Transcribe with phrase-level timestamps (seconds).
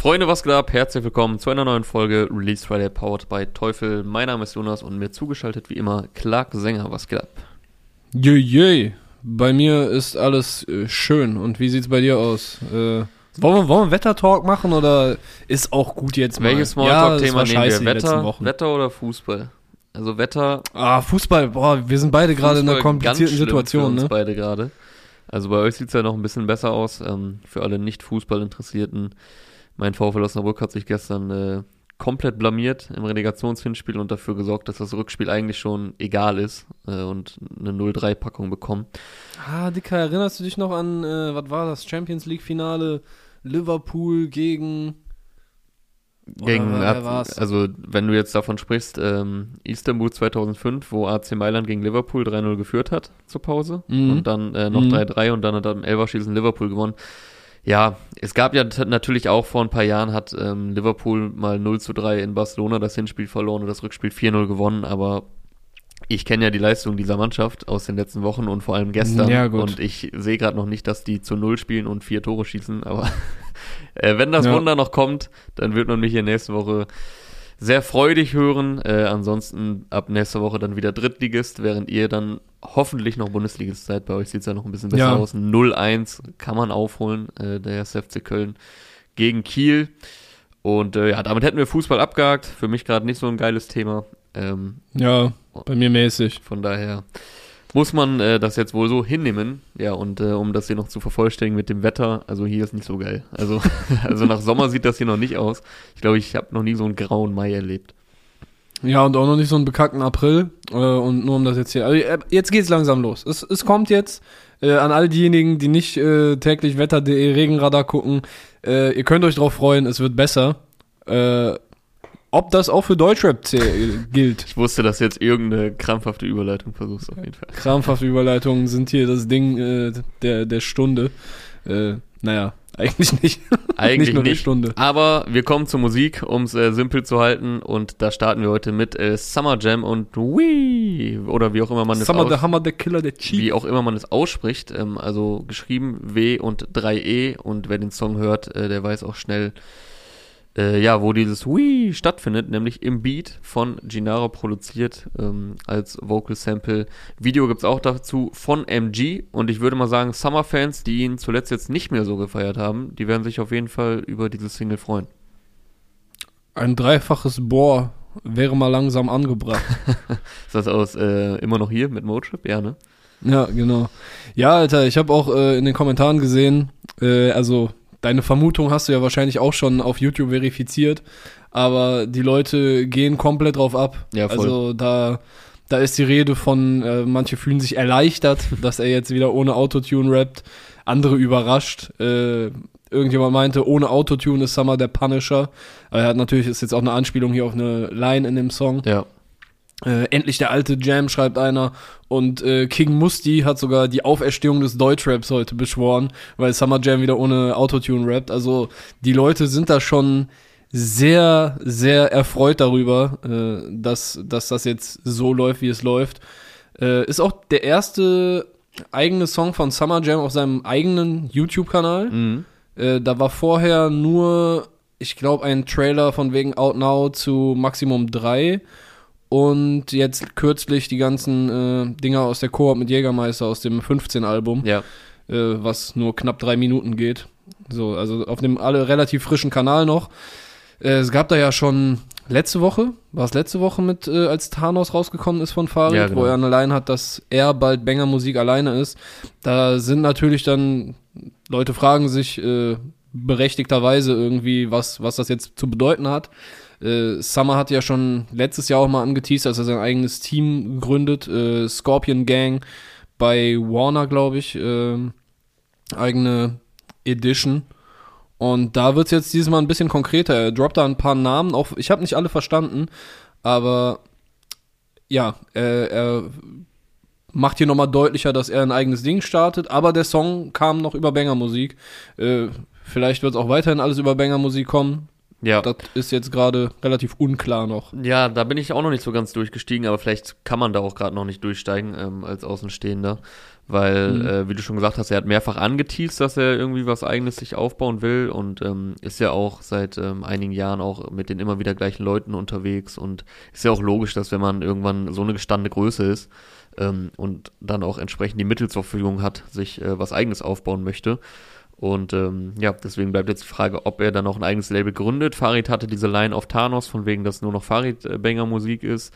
[0.00, 0.72] Freunde, was geht ab?
[0.72, 4.02] Herzlich willkommen zu einer neuen Folge Release Friday powered by Teufel.
[4.02, 6.90] Mein Name ist Jonas und mir zugeschaltet wie immer Clark Sänger.
[6.90, 7.28] Was geht ab?
[8.14, 8.92] Jö,
[9.22, 11.36] Bei mir ist alles äh, schön.
[11.36, 12.56] Und wie sieht's bei dir aus?
[12.72, 15.18] Äh, wollen wir, wollen wir Wettertalk machen oder
[15.48, 16.48] ist auch gut jetzt mal?
[16.48, 17.94] Welches Smalltalk-Thema ja, nehmen wir?
[17.94, 19.50] Wetter, Wetter oder Fußball?
[19.92, 20.62] Also Wetter.
[20.72, 24.06] Ah, Fußball, boah, wir sind beide gerade in einer komplizierten Situation, ne?
[24.08, 24.70] beide gerade.
[25.28, 27.02] Also bei euch sieht's ja noch ein bisschen besser aus.
[27.02, 29.14] Ähm, für alle nicht Fußballinteressierten.
[29.80, 31.62] Mein VfL Osnabrück hat sich gestern äh,
[31.96, 37.00] komplett blamiert im Relegationshinspiel und dafür gesorgt, dass das Rückspiel eigentlich schon egal ist äh,
[37.00, 38.84] und eine 0-3-Packung bekommen.
[39.48, 43.00] Ah, Dicker, erinnerst du dich noch an, äh, was war das, Champions League-Finale
[43.42, 44.96] Liverpool gegen...
[46.26, 52.22] Gegen, also wenn du jetzt davon sprichst, ähm, Istanbul 2005, wo AC Mailand gegen Liverpool
[52.22, 54.10] 3-0 geführt hat zur Pause mhm.
[54.10, 55.32] und dann äh, noch 3-3 mhm.
[55.32, 56.94] und dann hat am Elferschießen Liverpool gewonnen
[57.64, 61.80] ja, es gab ja natürlich auch vor ein paar Jahren hat ähm, Liverpool mal 0
[61.80, 65.24] zu 3 in Barcelona das Hinspiel verloren und das Rückspiel 4-0 gewonnen, aber
[66.08, 69.28] ich kenne ja die Leistung dieser Mannschaft aus den letzten Wochen und vor allem gestern.
[69.28, 69.60] Ja, gut.
[69.60, 72.82] Und ich sehe gerade noch nicht, dass die zu Null spielen und vier Tore schießen,
[72.84, 73.10] aber
[73.94, 74.54] äh, wenn das ja.
[74.54, 76.86] Wunder noch kommt, dann wird man mich hier nächste Woche
[77.58, 78.80] sehr freudig hören.
[78.82, 84.06] Äh, ansonsten ab nächster Woche dann wieder Drittligist, während ihr dann hoffentlich noch Bundesligist seid.
[84.06, 85.16] Bei euch sieht es ja noch ein bisschen besser ja.
[85.16, 85.34] aus.
[85.34, 88.56] 0-1 kann man aufholen, äh, der FC Köln
[89.16, 89.88] gegen Kiel.
[90.62, 92.46] Und äh, ja, damit hätten wir Fußball abgehakt.
[92.46, 94.04] Für mich gerade nicht so ein geiles Thema.
[94.34, 95.32] Ähm, ja,
[95.64, 96.40] bei mir mäßig.
[96.42, 97.04] Von daher
[97.72, 99.62] muss man äh, das jetzt wohl so hinnehmen.
[99.78, 102.74] Ja, und äh, um das hier noch zu vervollständigen mit dem Wetter, also hier ist
[102.74, 103.24] nicht so geil.
[103.30, 103.62] Also,
[104.04, 105.62] also nach Sommer sieht das hier noch nicht aus.
[105.94, 107.94] Ich glaube, ich habe noch nie so einen grauen Mai erlebt.
[108.82, 110.50] Ja, und auch noch nicht so einen bekackten April.
[110.70, 111.86] Äh, und nur um das jetzt hier.
[111.86, 113.24] Also äh, jetzt geht's langsam los.
[113.26, 114.22] Es, es kommt jetzt
[114.62, 118.22] äh, an all diejenigen, die nicht äh, täglich wetter.de Regenradar gucken.
[118.64, 120.56] Äh, ihr könnt euch drauf freuen, es wird besser.
[121.06, 121.52] Äh,
[122.32, 123.44] ob das auch für Deutschrap
[124.12, 124.44] gilt.
[124.46, 127.48] Ich wusste, dass jetzt irgendeine krampfhafte Überleitung versuchst, auf jeden Fall.
[127.52, 129.92] Krampfhafte Überleitungen sind hier das Ding
[130.22, 131.10] der, der Stunde.
[132.22, 133.40] Naja, eigentlich nicht.
[133.76, 134.40] Eigentlich nicht nur nicht.
[134.40, 134.72] Stunde.
[134.76, 137.60] Aber wir kommen zur Musik, um es äh, simpel zu halten.
[137.60, 141.18] Und da starten wir heute mit äh, Summer Jam und Wee.
[141.26, 143.40] Oder wie auch immer man es Summer, the Hammer, the Killer, the Cheat.
[143.40, 144.70] Wie auch immer man es ausspricht.
[144.70, 147.38] Ähm, also geschrieben W und 3E.
[147.38, 149.52] Und wer den Song hört, äh, der weiß auch schnell,
[150.60, 156.36] äh, ja, wo dieses Wii stattfindet, nämlich im Beat von Gennaro produziert ähm, als Vocal
[156.36, 156.86] Sample.
[157.18, 161.16] Video gibt es auch dazu von MG und ich würde mal sagen, Summer-Fans, die ihn
[161.16, 164.56] zuletzt jetzt nicht mehr so gefeiert haben, die werden sich auf jeden Fall über dieses
[164.56, 165.06] Single freuen.
[166.54, 169.64] Ein dreifaches Bohr wäre mal langsam angebracht.
[170.46, 172.46] Ist das aus äh, immer noch hier mit Motrip?
[172.46, 172.76] Ja, ne?
[173.22, 173.88] Ja, genau.
[174.34, 178.88] Ja, Alter, ich habe auch äh, in den Kommentaren gesehen, äh, also deine Vermutung hast
[178.88, 181.02] du ja wahrscheinlich auch schon auf YouTube verifiziert,
[181.50, 184.06] aber die Leute gehen komplett drauf ab.
[184.14, 184.38] Ja, voll.
[184.38, 185.20] Also da,
[185.68, 189.54] da ist die Rede von, äh, manche fühlen sich erleichtert, dass er jetzt wieder ohne
[189.54, 190.42] Autotune rappt,
[190.84, 191.90] andere überrascht.
[192.00, 192.50] Äh,
[192.90, 195.50] irgendjemand meinte, ohne Autotune ist Summer der Punisher.
[195.90, 198.50] Aber er hat natürlich, ist jetzt auch eine Anspielung hier auf eine Line in dem
[198.50, 198.82] Song.
[198.84, 199.06] Ja.
[199.84, 201.72] Äh, endlich der alte Jam, schreibt einer.
[202.08, 207.00] Und äh, King Musti hat sogar die Auferstehung des Deutschraps heute beschworen, weil Summer Jam
[207.00, 208.30] wieder ohne Autotune rappt.
[208.30, 208.68] Also
[209.00, 210.28] die Leute sind da schon
[210.72, 216.20] sehr, sehr erfreut darüber, äh, dass, dass das jetzt so läuft, wie es läuft.
[216.80, 218.46] Äh, ist auch der erste
[218.92, 222.10] eigene Song von Summer Jam auf seinem eigenen YouTube-Kanal.
[222.10, 222.44] Mhm.
[222.76, 228.10] Äh, da war vorher nur, ich glaube, ein Trailer von wegen Out Now zu Maximum
[228.10, 228.60] 3
[229.30, 234.64] und jetzt kürzlich die ganzen äh, Dinger aus der Koop mit Jägermeister aus dem 15-Album,
[234.66, 234.80] ja.
[235.28, 237.26] äh, was nur knapp drei Minuten geht.
[237.68, 240.10] So, also auf dem alle relativ frischen Kanal noch.
[240.80, 244.50] Äh, es gab da ja schon letzte Woche, war es letzte Woche mit, äh, als
[244.50, 246.22] Thanos rausgekommen ist von Farid, ja, genau.
[246.22, 248.98] wo er allein hat, dass er bald Banger Musik alleine ist.
[249.44, 250.96] Da sind natürlich dann,
[251.48, 252.76] Leute fragen sich äh,
[253.12, 256.30] berechtigterweise irgendwie, was, was das jetzt zu bedeuten hat.
[256.82, 260.80] Äh, Summer hat ja schon letztes Jahr auch mal angeteased, dass er sein eigenes Team
[260.80, 261.28] gründet.
[261.28, 262.64] Äh, Scorpion Gang
[263.18, 264.56] bei Warner, glaube ich.
[264.56, 264.98] Äh,
[265.94, 266.60] eigene
[267.04, 267.62] Edition.
[268.38, 270.34] Und da wird es jetzt dieses Mal ein bisschen konkreter.
[270.34, 271.54] Er droppt da ein paar Namen.
[271.54, 272.86] Auch, ich habe nicht alle verstanden,
[273.42, 274.00] aber
[275.08, 276.22] ja, er, er
[277.32, 279.70] macht hier nochmal deutlicher, dass er ein eigenes Ding startet.
[279.70, 281.76] Aber der Song kam noch über Banger-Musik.
[282.16, 282.46] Äh,
[282.84, 285.09] vielleicht wird es auch weiterhin alles über Banger-Musik kommen
[285.42, 285.62] Ja.
[285.62, 287.92] Das ist jetzt gerade relativ unklar noch.
[288.02, 290.80] Ja, da bin ich auch noch nicht so ganz durchgestiegen, aber vielleicht kann man da
[290.80, 293.18] auch gerade noch nicht durchsteigen ähm, als Außenstehender.
[293.66, 294.26] Weil, mhm.
[294.26, 297.36] äh, wie du schon gesagt hast, er hat mehrfach angeteased, dass er irgendwie was eigenes
[297.36, 301.38] sich aufbauen will und ähm, ist ja auch seit ähm, einigen Jahren auch mit den
[301.38, 305.22] immer wieder gleichen Leuten unterwegs und ist ja auch logisch, dass wenn man irgendwann so
[305.22, 306.28] eine gestandene Größe ist
[306.78, 310.82] ähm, und dann auch entsprechend die Mittel zur Verfügung hat, sich äh, was eigenes aufbauen
[310.82, 311.20] möchte,
[311.80, 314.92] und ähm, ja, deswegen bleibt jetzt die Frage, ob er dann noch ein eigenes Label
[314.92, 315.34] gründet.
[315.34, 319.14] Farid hatte diese Line auf Thanos, von wegen, dass nur noch Farid-Banger-Musik ist.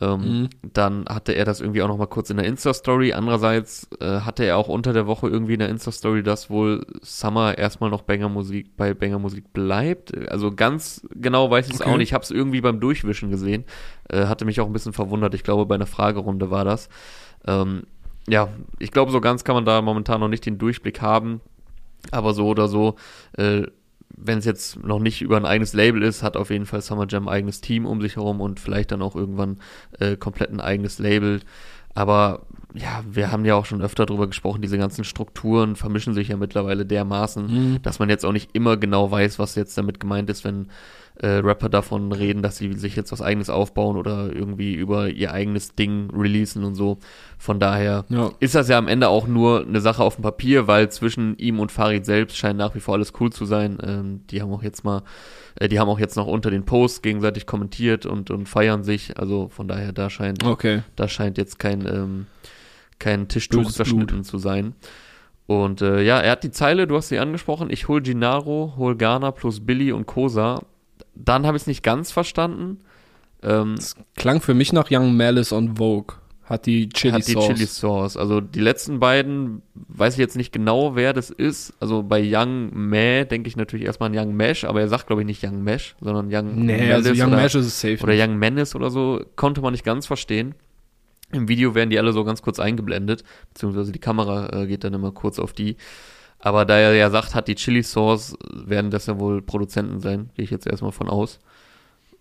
[0.00, 0.48] Ähm, mhm.
[0.72, 3.12] Dann hatte er das irgendwie auch noch mal kurz in der Insta-Story.
[3.12, 7.58] Andererseits äh, hatte er auch unter der Woche irgendwie in der Insta-Story, dass wohl Summer
[7.58, 10.16] erstmal noch Banger-Musik bei Banger-Musik bleibt.
[10.30, 11.90] Also ganz genau weiß ich es okay.
[11.90, 12.08] auch nicht.
[12.08, 13.64] Ich habe es irgendwie beim Durchwischen gesehen.
[14.08, 15.34] Äh, hatte mich auch ein bisschen verwundert.
[15.34, 16.88] Ich glaube, bei einer Fragerunde war das.
[17.46, 17.82] Ähm,
[18.26, 21.42] ja, ich glaube, so ganz kann man da momentan noch nicht den Durchblick haben.
[22.10, 22.96] Aber so oder so,
[23.36, 23.62] äh,
[24.16, 27.06] wenn es jetzt noch nicht über ein eigenes Label ist, hat auf jeden Fall Summer
[27.08, 29.58] Jam ein eigenes Team um sich herum und vielleicht dann auch irgendwann
[29.98, 31.40] äh, komplett ein eigenes Label.
[31.94, 36.28] Aber ja, wir haben ja auch schon öfter darüber gesprochen, diese ganzen Strukturen vermischen sich
[36.28, 37.82] ja mittlerweile dermaßen, mhm.
[37.82, 40.68] dass man jetzt auch nicht immer genau weiß, was jetzt damit gemeint ist, wenn
[41.20, 45.32] äh, Rapper davon reden, dass sie sich jetzt was eigenes aufbauen oder irgendwie über ihr
[45.32, 46.98] eigenes Ding releasen und so.
[47.38, 48.30] Von daher ja.
[48.40, 51.58] ist das ja am Ende auch nur eine Sache auf dem Papier, weil zwischen ihm
[51.58, 53.78] und Farid selbst scheint nach wie vor alles cool zu sein.
[53.82, 55.02] Ähm, die haben auch jetzt mal,
[55.56, 59.18] äh, die haben auch jetzt noch unter den Posts gegenseitig kommentiert und, und feiern sich.
[59.18, 60.82] Also von daher, da scheint, okay.
[60.94, 62.26] da scheint jetzt kein, ähm,
[63.00, 64.74] kein Tischtuch zerschnitten zu sein.
[65.46, 68.96] Und äh, ja, er hat die Zeile, du hast sie angesprochen, ich hol Gennaro, hol
[68.96, 70.62] Ghana plus Billy und Kosa
[71.24, 72.80] dann habe ich es nicht ganz verstanden.
[73.42, 76.16] Ähm, das klang für mich nach Young Malice und Vogue.
[76.44, 77.36] Hat die Chili hat Sauce.
[77.36, 78.16] Hat die Chili Sauce.
[78.16, 81.74] Also die letzten beiden weiß ich jetzt nicht genau, wer das ist.
[81.78, 85.22] Also bei Young Meh denke ich natürlich erstmal an Young Mesh, aber er sagt glaube
[85.22, 88.02] ich nicht Young Mesh, sondern Young Nee, also Young oder, Mesh ist es safe.
[88.02, 88.26] Oder nicht.
[88.26, 89.22] Young Menace oder so.
[89.36, 90.54] Konnte man nicht ganz verstehen.
[91.32, 93.22] Im Video werden die alle so ganz kurz eingeblendet,
[93.52, 95.76] beziehungsweise die Kamera äh, geht dann immer kurz auf die.
[96.40, 100.30] Aber da er ja sagt, hat die Chili Sauce, werden das ja wohl Produzenten sein,
[100.34, 101.40] gehe ich jetzt erstmal von aus.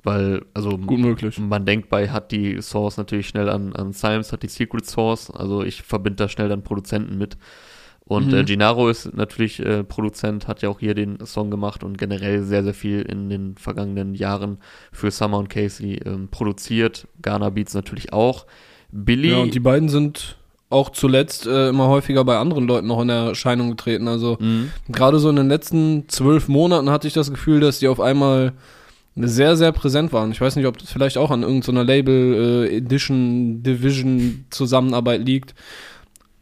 [0.03, 1.37] Weil, also Gut möglich.
[1.37, 5.29] man denkt bei hat die Source natürlich schnell an, an Symes, hat die Secret Source,
[5.31, 7.37] also ich verbinde da schnell dann Produzenten mit.
[8.05, 8.35] Und mhm.
[8.35, 12.41] äh, Gennaro ist natürlich äh, Produzent, hat ja auch hier den Song gemacht und generell
[12.43, 14.59] sehr, sehr viel in den vergangenen Jahren
[14.93, 17.07] für Summer und Casey ähm, produziert.
[17.21, 18.45] Ghana Beats natürlich auch.
[18.91, 19.31] Billy.
[19.31, 20.37] Ja, und die beiden sind
[20.69, 24.07] auch zuletzt äh, immer häufiger bei anderen Leuten noch in Erscheinung getreten.
[24.07, 24.71] Also mhm.
[24.89, 28.53] gerade so in den letzten zwölf Monaten hatte ich das Gefühl, dass die auf einmal
[29.15, 30.31] sehr, sehr präsent waren.
[30.31, 35.55] Ich weiß nicht, ob das vielleicht auch an irgendeiner Label, äh, Edition, Division Zusammenarbeit liegt.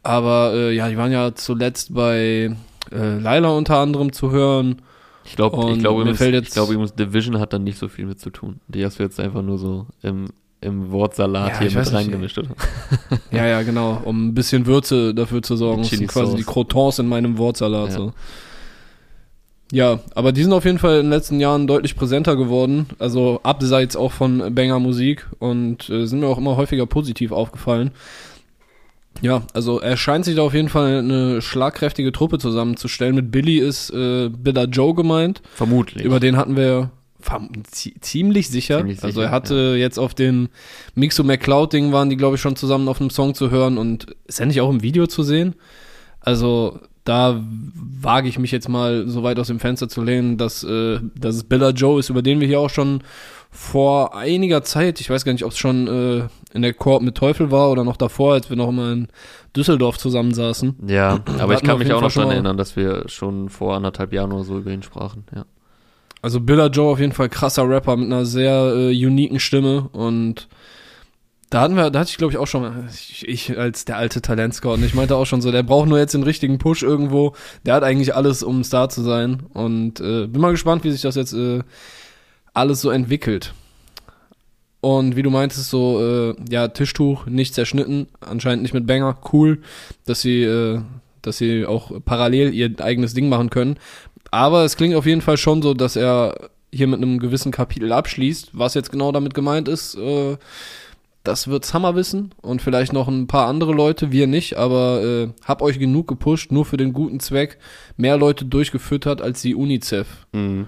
[0.02, 2.54] Aber äh, ja, die waren ja zuletzt bei
[2.92, 4.82] äh, Laila unter anderem zu hören.
[5.24, 8.60] Ich glaube, ich glaube, ich glaube, Division hat dann nicht so viel mit zu tun.
[8.68, 10.28] Die hast du jetzt einfach nur so im
[10.66, 12.48] im Wortsalat ja, hier mit reingemischt, oder?
[13.30, 15.82] ja, ja, genau, um ein bisschen Würze dafür zu sorgen.
[15.82, 17.90] Das sind quasi die Crotons in meinem Wortsalat.
[17.90, 17.96] Ja.
[17.96, 18.12] So.
[19.72, 23.40] Ja, aber die sind auf jeden Fall in den letzten Jahren deutlich präsenter geworden, also
[23.42, 27.90] abseits auch von Banger Musik und äh, sind mir auch immer häufiger positiv aufgefallen.
[29.22, 33.14] Ja, also er scheint sich da auf jeden Fall eine schlagkräftige Truppe zusammenzustellen.
[33.14, 35.40] Mit Billy ist äh, Billa Joe gemeint.
[35.54, 36.04] Vermutlich.
[36.04, 36.90] Über den hatten wir
[38.00, 38.78] ziemlich sicher.
[38.78, 39.74] Ziemlich also er hatte ja.
[39.76, 40.48] jetzt auf dem
[40.94, 44.14] Mixo McCloud Ding waren die glaube ich schon zusammen auf einem Song zu hören und
[44.26, 45.54] ist er nicht auch im Video zu sehen?
[46.20, 47.40] Also da
[48.00, 51.36] wage ich mich jetzt mal so weit aus dem Fenster zu lehnen, dass, äh, dass
[51.36, 53.02] es Bella Joe ist, über den wir hier auch schon
[53.50, 57.14] vor einiger Zeit, ich weiß gar nicht, ob es schon äh, in der Koop mit
[57.14, 59.08] Teufel war oder noch davor, als wir noch mal in
[59.54, 60.76] Düsseldorf zusammensaßen.
[60.88, 64.32] Ja, aber ich kann mich auch noch daran erinnern, dass wir schon vor anderthalb Jahren
[64.32, 65.46] oder so über ihn sprachen, ja.
[66.22, 70.48] Also Billa Joe auf jeden Fall krasser Rapper mit einer sehr äh, uniken Stimme und
[71.50, 74.20] da hatten wir, da hatte ich glaube ich auch schon, ich, ich als der alte
[74.20, 77.34] Talentscout, und ich meinte auch schon so, der braucht nur jetzt den richtigen Push irgendwo.
[77.64, 79.44] Der hat eigentlich alles, um Star zu sein.
[79.52, 81.60] Und äh, bin mal gespannt, wie sich das jetzt äh,
[82.52, 83.54] alles so entwickelt.
[84.80, 89.62] Und wie du meintest, so, äh, ja, Tischtuch, nicht zerschnitten, anscheinend nicht mit Banger, cool,
[90.04, 90.80] dass sie, äh,
[91.22, 93.78] dass sie auch parallel ihr eigenes Ding machen können.
[94.30, 97.92] Aber es klingt auf jeden Fall schon so, dass er hier mit einem gewissen Kapitel
[97.92, 98.50] abschließt.
[98.52, 100.36] Was jetzt genau damit gemeint ist, äh,
[101.26, 105.28] das wird Summer wissen und vielleicht noch ein paar andere Leute, wir nicht, aber äh,
[105.44, 107.58] hab euch genug gepusht, nur für den guten Zweck,
[107.96, 110.06] mehr Leute durchgefüttert als die UNICEF.
[110.32, 110.66] Mhm.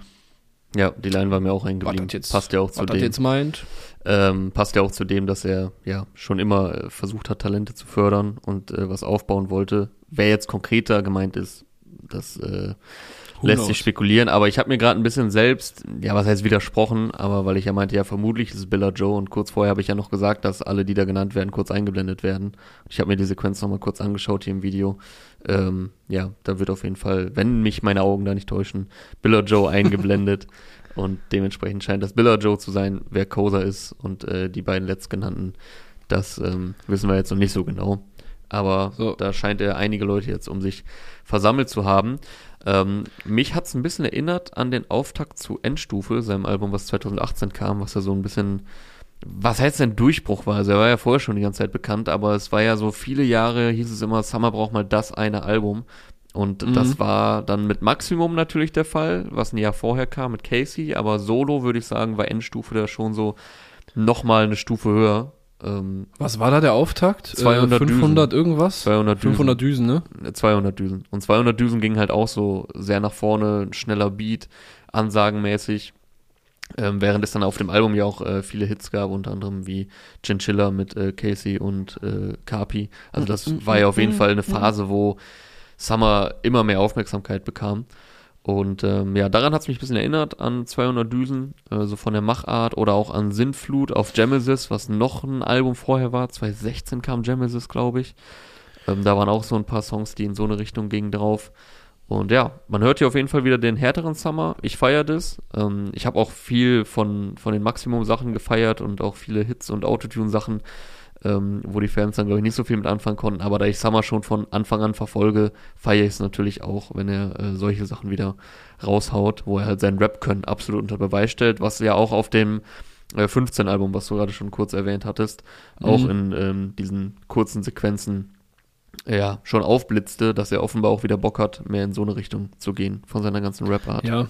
[0.77, 2.09] Ja, die Line war mir auch eingeblieben.
[2.11, 3.01] Jetzt, passt ja auch zu was dem.
[3.01, 3.65] jetzt meint.
[4.05, 7.75] Ähm, passt ja auch zu dem, dass er ja schon immer äh, versucht hat, Talente
[7.75, 9.91] zu fördern und äh, was aufbauen wollte.
[10.11, 12.75] Wer jetzt konkreter gemeint ist, das äh,
[13.43, 17.11] lässt sich spekulieren, aber ich habe mir gerade ein bisschen selbst, ja, was heißt widersprochen,
[17.11, 19.81] aber weil ich ja meinte, ja, vermutlich ist es Billa Joe und kurz vorher habe
[19.81, 22.53] ich ja noch gesagt, dass alle, die da genannt werden, kurz eingeblendet werden.
[22.89, 24.99] Ich habe mir die Sequenz nochmal kurz angeschaut hier im Video.
[25.47, 28.89] Ähm, ja, da wird auf jeden Fall, wenn mich meine Augen da nicht täuschen,
[29.23, 30.47] Billa Joe eingeblendet
[30.95, 34.89] und dementsprechend scheint das Billa Joe zu sein, wer Kosa ist und äh, die beiden
[34.89, 35.55] letztgenannten,
[36.09, 38.03] das ähm, wissen wir jetzt noch nicht so genau.
[38.49, 39.15] Aber so.
[39.15, 40.85] da scheint er einige Leute jetzt um sich
[41.25, 42.19] versammelt zu haben.
[42.67, 46.87] Ähm, mich hat es ein bisschen erinnert an den Auftakt zu Endstufe, seinem Album, was
[46.87, 48.67] 2018 kam, was ja so ein bisschen,
[49.25, 50.57] was heißt denn Durchbruch war?
[50.57, 52.91] Also er war ja vorher schon die ganze Zeit bekannt, aber es war ja so
[52.91, 55.85] viele Jahre, hieß es immer, Summer braucht mal das eine Album.
[56.35, 56.75] Und mhm.
[56.75, 60.95] das war dann mit Maximum natürlich der Fall, was ein Jahr vorher kam mit Casey,
[60.95, 63.35] aber Solo würde ich sagen, war Endstufe da schon so
[63.95, 65.33] nochmal eine Stufe höher.
[65.63, 67.27] Ähm, Was war da der Auftakt?
[67.27, 68.39] 200 äh, 500 Düsen.
[68.39, 68.83] irgendwas?
[68.83, 69.31] 200 Düsen.
[69.31, 70.03] 500 Düsen, ne?
[70.33, 71.05] 200 Düsen.
[71.11, 74.49] Und 200 Düsen ging halt auch so sehr nach vorne, schneller Beat,
[74.93, 75.95] ansagenmäßig.
[76.77, 79.67] Ähm, während es dann auf dem Album ja auch äh, viele Hits gab, unter anderem
[79.67, 79.89] wie
[80.23, 82.91] Chinchilla mit äh, Casey und äh, Carpi.
[83.11, 84.13] Also das war ja auf jeden.
[84.13, 84.43] Fall eine.
[84.43, 85.17] Phase, wo
[85.79, 87.87] Summer immer mehr Aufmerksamkeit bekam.
[88.49, 91.97] Und ähm, ja, daran hat es mich ein bisschen erinnert an 200 Düsen, äh, so
[91.97, 96.31] von der Machart oder auch an Sintflut auf Genesis, was noch ein Album vorher war.
[96.31, 98.15] 2016 kam Genesis, glaube ich.
[98.87, 101.53] Ähm, da waren auch so ein paar Songs, die in so eine Richtung gingen drauf.
[102.07, 104.57] Und ja, man hört hier auf jeden Fall wieder den härteren Summer.
[104.63, 105.43] Ich feiere das.
[105.55, 109.85] Ähm, ich habe auch viel von, von den Maximum-Sachen gefeiert und auch viele Hits und
[109.85, 110.63] Autotune-Sachen
[111.29, 113.41] ähm, wo die Fans dann, glaube ich, nicht so viel mit anfangen konnten.
[113.41, 117.09] Aber da ich Summer schon von Anfang an verfolge, feiere ich es natürlich auch, wenn
[117.09, 118.37] er äh, solche Sachen wieder
[118.85, 122.63] raushaut, wo er halt sein Rap-Können absolut unter Beweis stellt, was ja auch auf dem
[123.15, 125.43] äh, 15-Album, was du gerade schon kurz erwähnt hattest,
[125.81, 125.87] mhm.
[125.87, 128.35] auch in ähm, diesen kurzen Sequenzen
[129.07, 132.51] ja, schon aufblitzte, dass er offenbar auch wieder Bock hat, mehr in so eine Richtung
[132.59, 134.05] zu gehen von seiner ganzen Rap-Art.
[134.05, 134.29] Ja,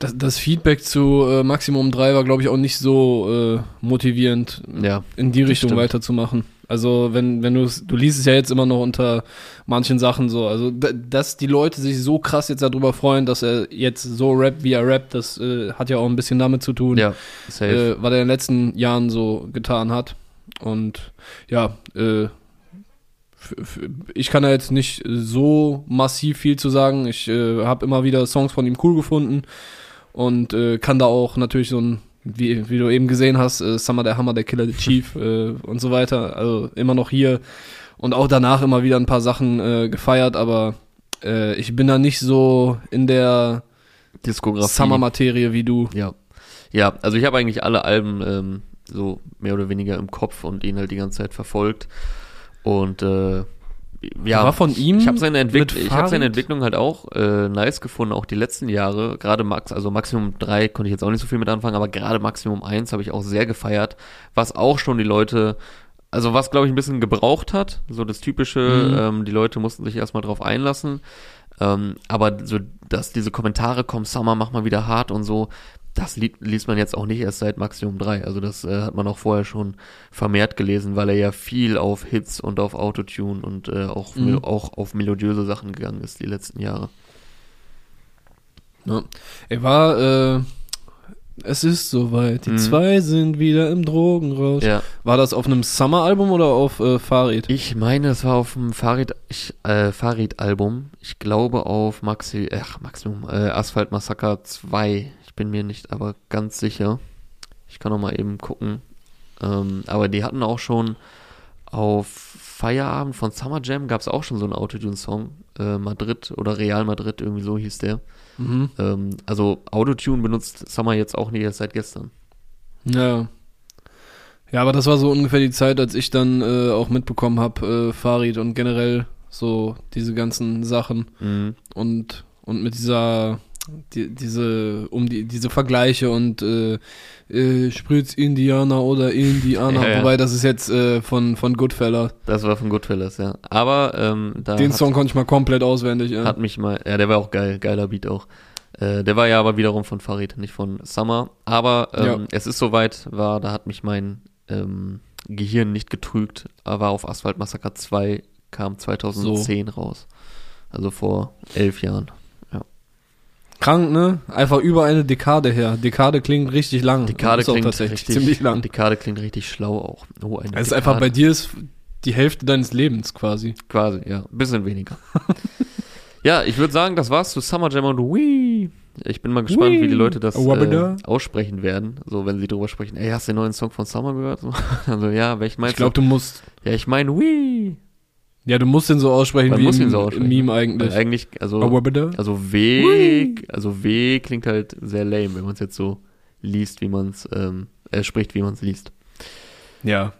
[0.00, 4.62] das, das Feedback zu äh, Maximum 3 war, glaube ich, auch nicht so äh, motivierend,
[4.82, 6.44] ja, in die Richtung weiterzumachen.
[6.68, 9.24] Also, wenn, wenn du du liest es ja jetzt immer noch unter
[9.66, 10.46] manchen Sachen so.
[10.46, 14.64] Also, dass die Leute sich so krass jetzt darüber freuen, dass er jetzt so rappt,
[14.64, 17.14] wie er rappt, das äh, hat ja auch ein bisschen damit zu tun, ja,
[17.48, 17.66] safe.
[17.66, 20.16] Äh, was er in den letzten Jahren so getan hat.
[20.60, 21.12] Und
[21.50, 22.28] ja, äh,
[24.14, 27.06] ich kann da jetzt nicht so massiv viel zu sagen.
[27.06, 29.42] Ich äh, habe immer wieder Songs von ihm cool gefunden
[30.12, 33.78] und äh, kann da auch natürlich so ein, wie, wie du eben gesehen hast, äh,
[33.78, 36.36] Summer der Hammer, der Killer, der Chief äh, und so weiter.
[36.36, 37.40] Also immer noch hier
[37.96, 40.74] und auch danach immer wieder ein paar Sachen äh, gefeiert, aber
[41.22, 43.62] äh, ich bin da nicht so in der
[44.24, 45.88] Summer-Materie wie du.
[45.94, 46.14] Ja.
[46.72, 50.62] Ja, also ich habe eigentlich alle Alben ähm, so mehr oder weniger im Kopf und
[50.64, 51.88] ihn halt die ganze Zeit verfolgt.
[52.62, 53.44] Und äh,
[54.24, 54.98] ja, war von ihm.
[54.98, 58.34] Ich habe seine, Entwick ich hab seine Entwicklung halt auch äh, nice gefunden, auch die
[58.34, 59.18] letzten Jahre.
[59.18, 61.88] Gerade Max, also Maximum 3 konnte ich jetzt auch nicht so viel mit anfangen, aber
[61.88, 63.96] gerade Maximum 1 habe ich auch sehr gefeiert,
[64.34, 65.56] was auch schon die Leute,
[66.10, 68.98] also was glaube ich ein bisschen gebraucht hat, so das typische, mhm.
[68.98, 71.02] ähm, die Leute mussten sich erstmal drauf einlassen.
[71.60, 75.50] Ähm, aber so, dass diese Kommentare kommen, Summer, mach mal wieder hart und so,
[75.94, 78.24] das li liest man jetzt auch nicht erst seit Maximum 3.
[78.24, 79.74] Also das äh, hat man auch vorher schon
[80.10, 84.44] vermehrt gelesen, weil er ja viel auf Hits und auf Autotune und äh, auch, mhm.
[84.44, 86.88] auch auf melodiöse Sachen gegangen ist die letzten Jahre.
[88.84, 89.02] Ja.
[89.48, 90.40] Er war, äh,
[91.42, 92.58] es ist soweit, die mhm.
[92.58, 94.64] zwei sind wieder im Drogenrausch.
[94.64, 94.82] Ja.
[95.04, 97.48] War das auf einem Summer-Album oder auf äh, Farid?
[97.48, 98.56] Ich meine, es war auf
[99.28, 100.90] ich, äh, Farid-Album.
[101.00, 106.58] Ich glaube auf Maxi, ach, Maximum, äh, Asphalt Massaker 2 bin mir nicht aber ganz
[106.58, 107.00] sicher.
[107.66, 108.82] Ich kann noch mal eben gucken.
[109.40, 110.96] Ähm, aber die hatten auch schon
[111.64, 115.30] auf Feierabend von Summer Jam gab es auch schon so einen Autotune-Song.
[115.58, 118.00] Äh, Madrid oder Real Madrid, irgendwie so hieß der.
[118.36, 118.68] Mhm.
[118.78, 122.10] Ähm, also Autotune benutzt Summer jetzt auch nicht erst seit gestern.
[122.84, 123.28] Ja.
[124.52, 127.88] Ja, aber das war so ungefähr die Zeit, als ich dann äh, auch mitbekommen habe,
[127.88, 131.06] äh, Farid und generell so diese ganzen Sachen.
[131.18, 131.54] Mhm.
[131.72, 133.40] Und, und mit dieser
[133.92, 136.78] die, diese, um die, diese Vergleiche und äh,
[137.28, 139.98] äh, Spritz Indianer oder Indianer, ja, ja.
[140.00, 142.14] wobei das ist jetzt äh, von, von Goodfellas.
[142.26, 143.36] Das war von Goodfellas, ja.
[143.48, 146.24] Aber ähm, da Den Song konnte ich mal komplett auswendig, ja.
[146.24, 148.26] Hat mich mal, ja, der war auch geil, geiler Beat auch.
[148.78, 151.30] Äh, der war ja aber wiederum von Farid, nicht von Summer.
[151.44, 152.18] Aber ähm, ja.
[152.32, 157.38] es ist soweit, war, da hat mich mein ähm, Gehirn nicht getrügt, war auf Asphalt
[157.38, 159.72] Massaker 2, kam 2010 so.
[159.72, 160.06] raus.
[160.70, 162.10] Also vor elf Jahren.
[163.60, 164.20] Krank, ne?
[164.28, 165.76] Einfach über eine Dekade her.
[165.76, 167.06] Dekade klingt richtig lang.
[167.06, 168.62] Dekade klingt tatsächlich richtig, ziemlich lang.
[168.62, 170.06] Dekade klingt richtig schlau auch.
[170.22, 171.50] Oh, eine also einfach bei dir ist
[172.04, 173.54] die Hälfte deines Lebens quasi.
[173.68, 174.20] Quasi, ja.
[174.20, 174.96] Ein bisschen weniger.
[176.22, 178.70] Ja, ich würde sagen, das war's zu Summer Jam und Wii.
[179.04, 179.82] Ich bin mal gespannt, Wee.
[179.82, 182.00] wie die Leute das äh, aussprechen werden.
[182.04, 182.96] So, wenn sie drüber sprechen.
[182.96, 184.40] Ey, hast du den neuen Song von Summer gehört?
[184.86, 186.02] also, ja, welchen meinst ich glaub, du?
[186.02, 186.42] Ich glaube, du musst.
[186.64, 187.76] Ja, ich meine Wii.
[188.44, 190.28] Ja, du musst den so aussprechen Man wie im, so aussprechen.
[190.28, 190.90] Meme eigentlich.
[190.90, 191.60] Weil eigentlich, also,
[192.16, 195.98] also W, also W klingt halt sehr lame, wenn man es jetzt so
[196.40, 198.92] liest, wie man es, ähm, äh, spricht, wie man es liest.
[199.82, 200.14] Ja.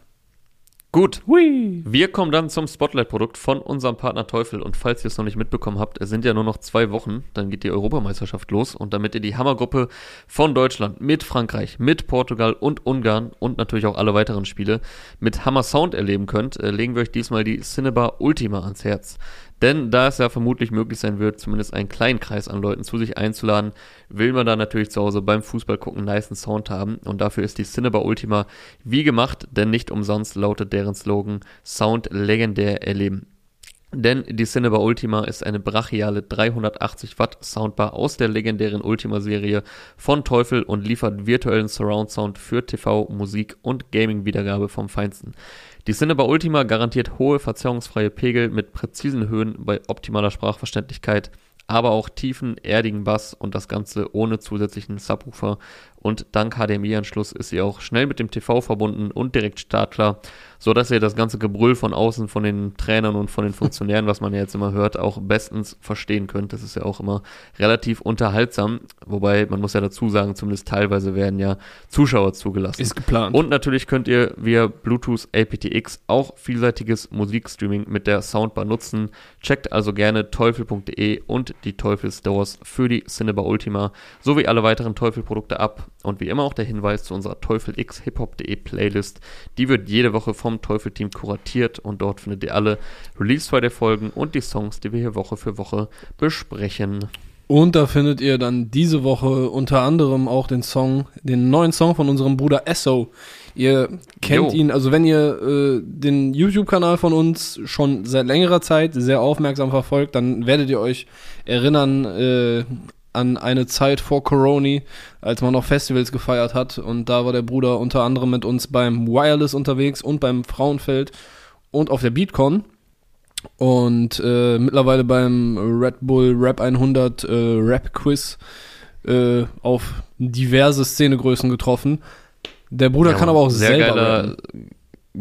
[0.93, 1.23] Gut.
[1.29, 1.85] Hui.
[1.87, 4.61] Wir kommen dann zum Spotlight-Produkt von unserem Partner Teufel.
[4.61, 7.23] Und falls ihr es noch nicht mitbekommen habt, es sind ja nur noch zwei Wochen,
[7.33, 8.75] dann geht die Europameisterschaft los.
[8.75, 9.87] Und damit ihr die Hammergruppe
[10.27, 14.81] von Deutschland mit Frankreich, mit Portugal und Ungarn und natürlich auch alle weiteren Spiele
[15.21, 19.19] mit Hammer Sound erleben könnt, äh, legen wir euch diesmal die Cinebar Ultima ans Herz.
[19.63, 22.97] Denn da es ja vermutlich möglich sein wird, zumindest einen kleinen Kreis an Leuten zu
[22.97, 23.73] sich einzuladen,
[24.09, 26.97] will man da natürlich zu Hause beim Fußball gucken nice Sound haben.
[27.05, 28.47] Und dafür ist die Cinebar Ultima
[28.85, 33.27] wie gemacht, denn nicht umsonst lautet deren Slogan Sound legendär erleben.
[33.93, 39.65] Denn die Cinebar Ultima ist eine brachiale 380 Watt Soundbar aus der legendären Ultima-Serie
[39.97, 45.33] von Teufel und liefert virtuellen Surround Sound für TV, Musik und Gaming-Wiedergabe vom Feinsten.
[45.87, 51.31] Die Cinebar Ultima garantiert hohe verzerrungsfreie Pegel mit präzisen Höhen bei optimaler Sprachverständlichkeit,
[51.67, 55.59] aber auch tiefen, erdigen Bass und das Ganze ohne zusätzlichen Subwoofer
[56.03, 60.21] und dank HDMI-Anschluss ist sie auch schnell mit dem TV verbunden und direkt startklar,
[60.59, 64.07] so dass ihr das ganze Gebrüll von außen von den Trainern und von den Funktionären,
[64.07, 66.53] was man ja jetzt immer hört, auch bestens verstehen könnt.
[66.53, 67.23] Das ist ja auch immer
[67.59, 72.81] relativ unterhaltsam, wobei man muss ja dazu sagen, zumindest teilweise werden ja Zuschauer zugelassen.
[72.81, 73.37] Ist geplant.
[73.37, 79.11] Und natürlich könnt ihr via Bluetooth aptX auch vielseitiges Musikstreaming mit der Soundbar nutzen.
[79.43, 84.95] Checkt also gerne teufel.de und die Teufel Stores für die Cinebar Ultima sowie alle weiteren
[84.95, 89.21] Teufel-Produkte ab und wie immer auch der Hinweis zu unserer teufelxhiphop.de Playlist.
[89.59, 92.79] Die wird jede Woche vom Teufel-Team kuratiert und dort findet ihr alle
[93.19, 95.89] Release-Friday Folgen und die Songs, die wir hier Woche für Woche
[96.19, 97.09] besprechen.
[97.51, 101.97] Und da findet ihr dann diese Woche unter anderem auch den Song, den neuen Song
[101.97, 103.11] von unserem Bruder Esso.
[103.57, 103.89] Ihr
[104.23, 104.57] kennt jo.
[104.57, 109.71] ihn, also wenn ihr äh, den YouTube-Kanal von uns schon seit längerer Zeit sehr aufmerksam
[109.71, 111.09] verfolgt, dann werdet ihr euch
[111.45, 112.65] erinnern äh,
[113.13, 114.81] an eine Zeit vor Corona,
[115.21, 116.79] als man noch Festivals gefeiert hat.
[116.79, 121.13] Und da war der Bruder unter anderem mit uns beim Wireless unterwegs und beim Frauenfeld
[121.71, 122.65] und auf der Beatcon.
[123.57, 128.39] Und äh, mittlerweile beim Red Bull Rap 100 äh, Rap Quiz
[129.07, 132.03] äh, auf diverse Szenegrößen getroffen.
[132.71, 134.37] Der Bruder ja, kann aber auch sehr selber geiler,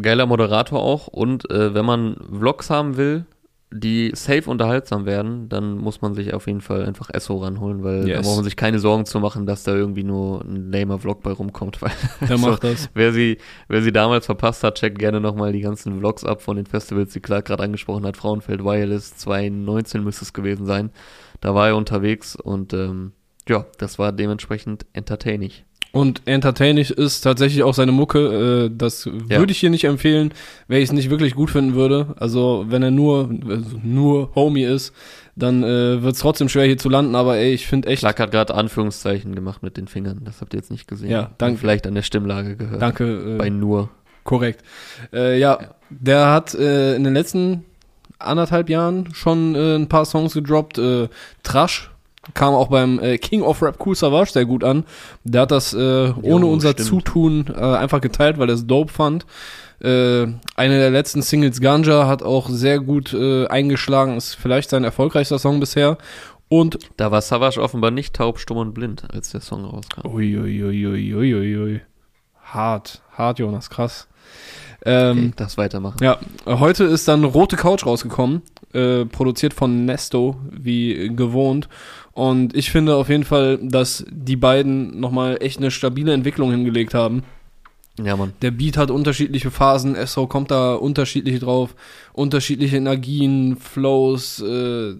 [0.00, 1.06] geiler Moderator auch.
[1.08, 3.24] Und äh, wenn man Vlogs haben will,
[3.72, 8.08] die safe unterhaltsam werden, dann muss man sich auf jeden Fall einfach Esso ranholen, weil
[8.08, 8.16] yes.
[8.16, 11.22] da braucht man sich keine Sorgen zu machen, dass da irgendwie nur ein lamer Vlog
[11.22, 11.80] bei rumkommt.
[11.82, 12.90] Weil Der also, macht das.
[12.94, 16.56] Wer sie, wer sie damals verpasst hat, checkt gerne nochmal die ganzen Vlogs ab von
[16.56, 18.16] den Festivals, die Clark gerade angesprochen hat.
[18.16, 20.90] Frauenfeld Wireless 2019 müsste es gewesen sein.
[21.40, 23.12] Da war er unterwegs und ähm,
[23.48, 25.52] ja, das war dementsprechend entertaining.
[25.92, 28.66] Und entertaining ist tatsächlich auch seine Mucke.
[28.66, 29.38] Äh, das ja.
[29.38, 30.32] würde ich hier nicht empfehlen,
[30.68, 32.14] wenn ich es nicht wirklich gut finden würde.
[32.18, 34.94] Also wenn er nur, also nur Homie ist,
[35.34, 37.16] dann äh, wird es trotzdem schwer hier zu landen.
[37.16, 38.00] Aber ey, ich finde echt.
[38.00, 40.20] Clark hat gerade Anführungszeichen gemacht mit den Fingern.
[40.24, 41.10] Das habt ihr jetzt nicht gesehen.
[41.10, 41.58] Ja, danke.
[41.58, 42.80] Vielleicht an der Stimmlage gehört.
[42.80, 43.34] Danke.
[43.34, 43.90] Äh, Bei nur.
[44.22, 44.62] Korrekt.
[45.12, 47.64] Äh, ja, ja, der hat äh, in den letzten
[48.18, 50.78] anderthalb Jahren schon äh, ein paar Songs gedroppt.
[50.78, 51.08] Äh,
[51.42, 51.90] Trash
[52.34, 54.84] kam auch beim äh, King of Rap Cool Savage sehr gut an.
[55.24, 56.88] Der hat das äh, ohne jo, unser stimmt.
[56.88, 59.26] Zutun äh, einfach geteilt, weil er es dope fand.
[59.80, 64.84] Äh, eine der letzten Singles Ganja hat auch sehr gut äh, eingeschlagen, ist vielleicht sein
[64.84, 65.96] erfolgreichster Song bisher.
[66.48, 70.06] Und da war Savage offenbar nicht taub, stumm und blind, als der Song rauskam.
[70.06, 70.86] Uiuiuiuiui.
[70.86, 71.80] Ui, ui, ui, ui.
[72.42, 74.08] Hart, hart, Jonas, krass.
[74.84, 75.98] Ähm, okay, das weitermachen.
[76.02, 81.68] Ja, heute ist dann Rote Couch rausgekommen, äh, produziert von Nesto, wie gewohnt.
[82.12, 86.94] Und ich finde auf jeden Fall, dass die beiden nochmal echt eine stabile Entwicklung hingelegt
[86.94, 87.22] haben.
[88.04, 88.32] Ja, Mann.
[88.42, 91.74] Der Beat hat unterschiedliche Phasen, SO kommt da unterschiedlich drauf,
[92.12, 94.94] unterschiedliche Energien, Flows, äh,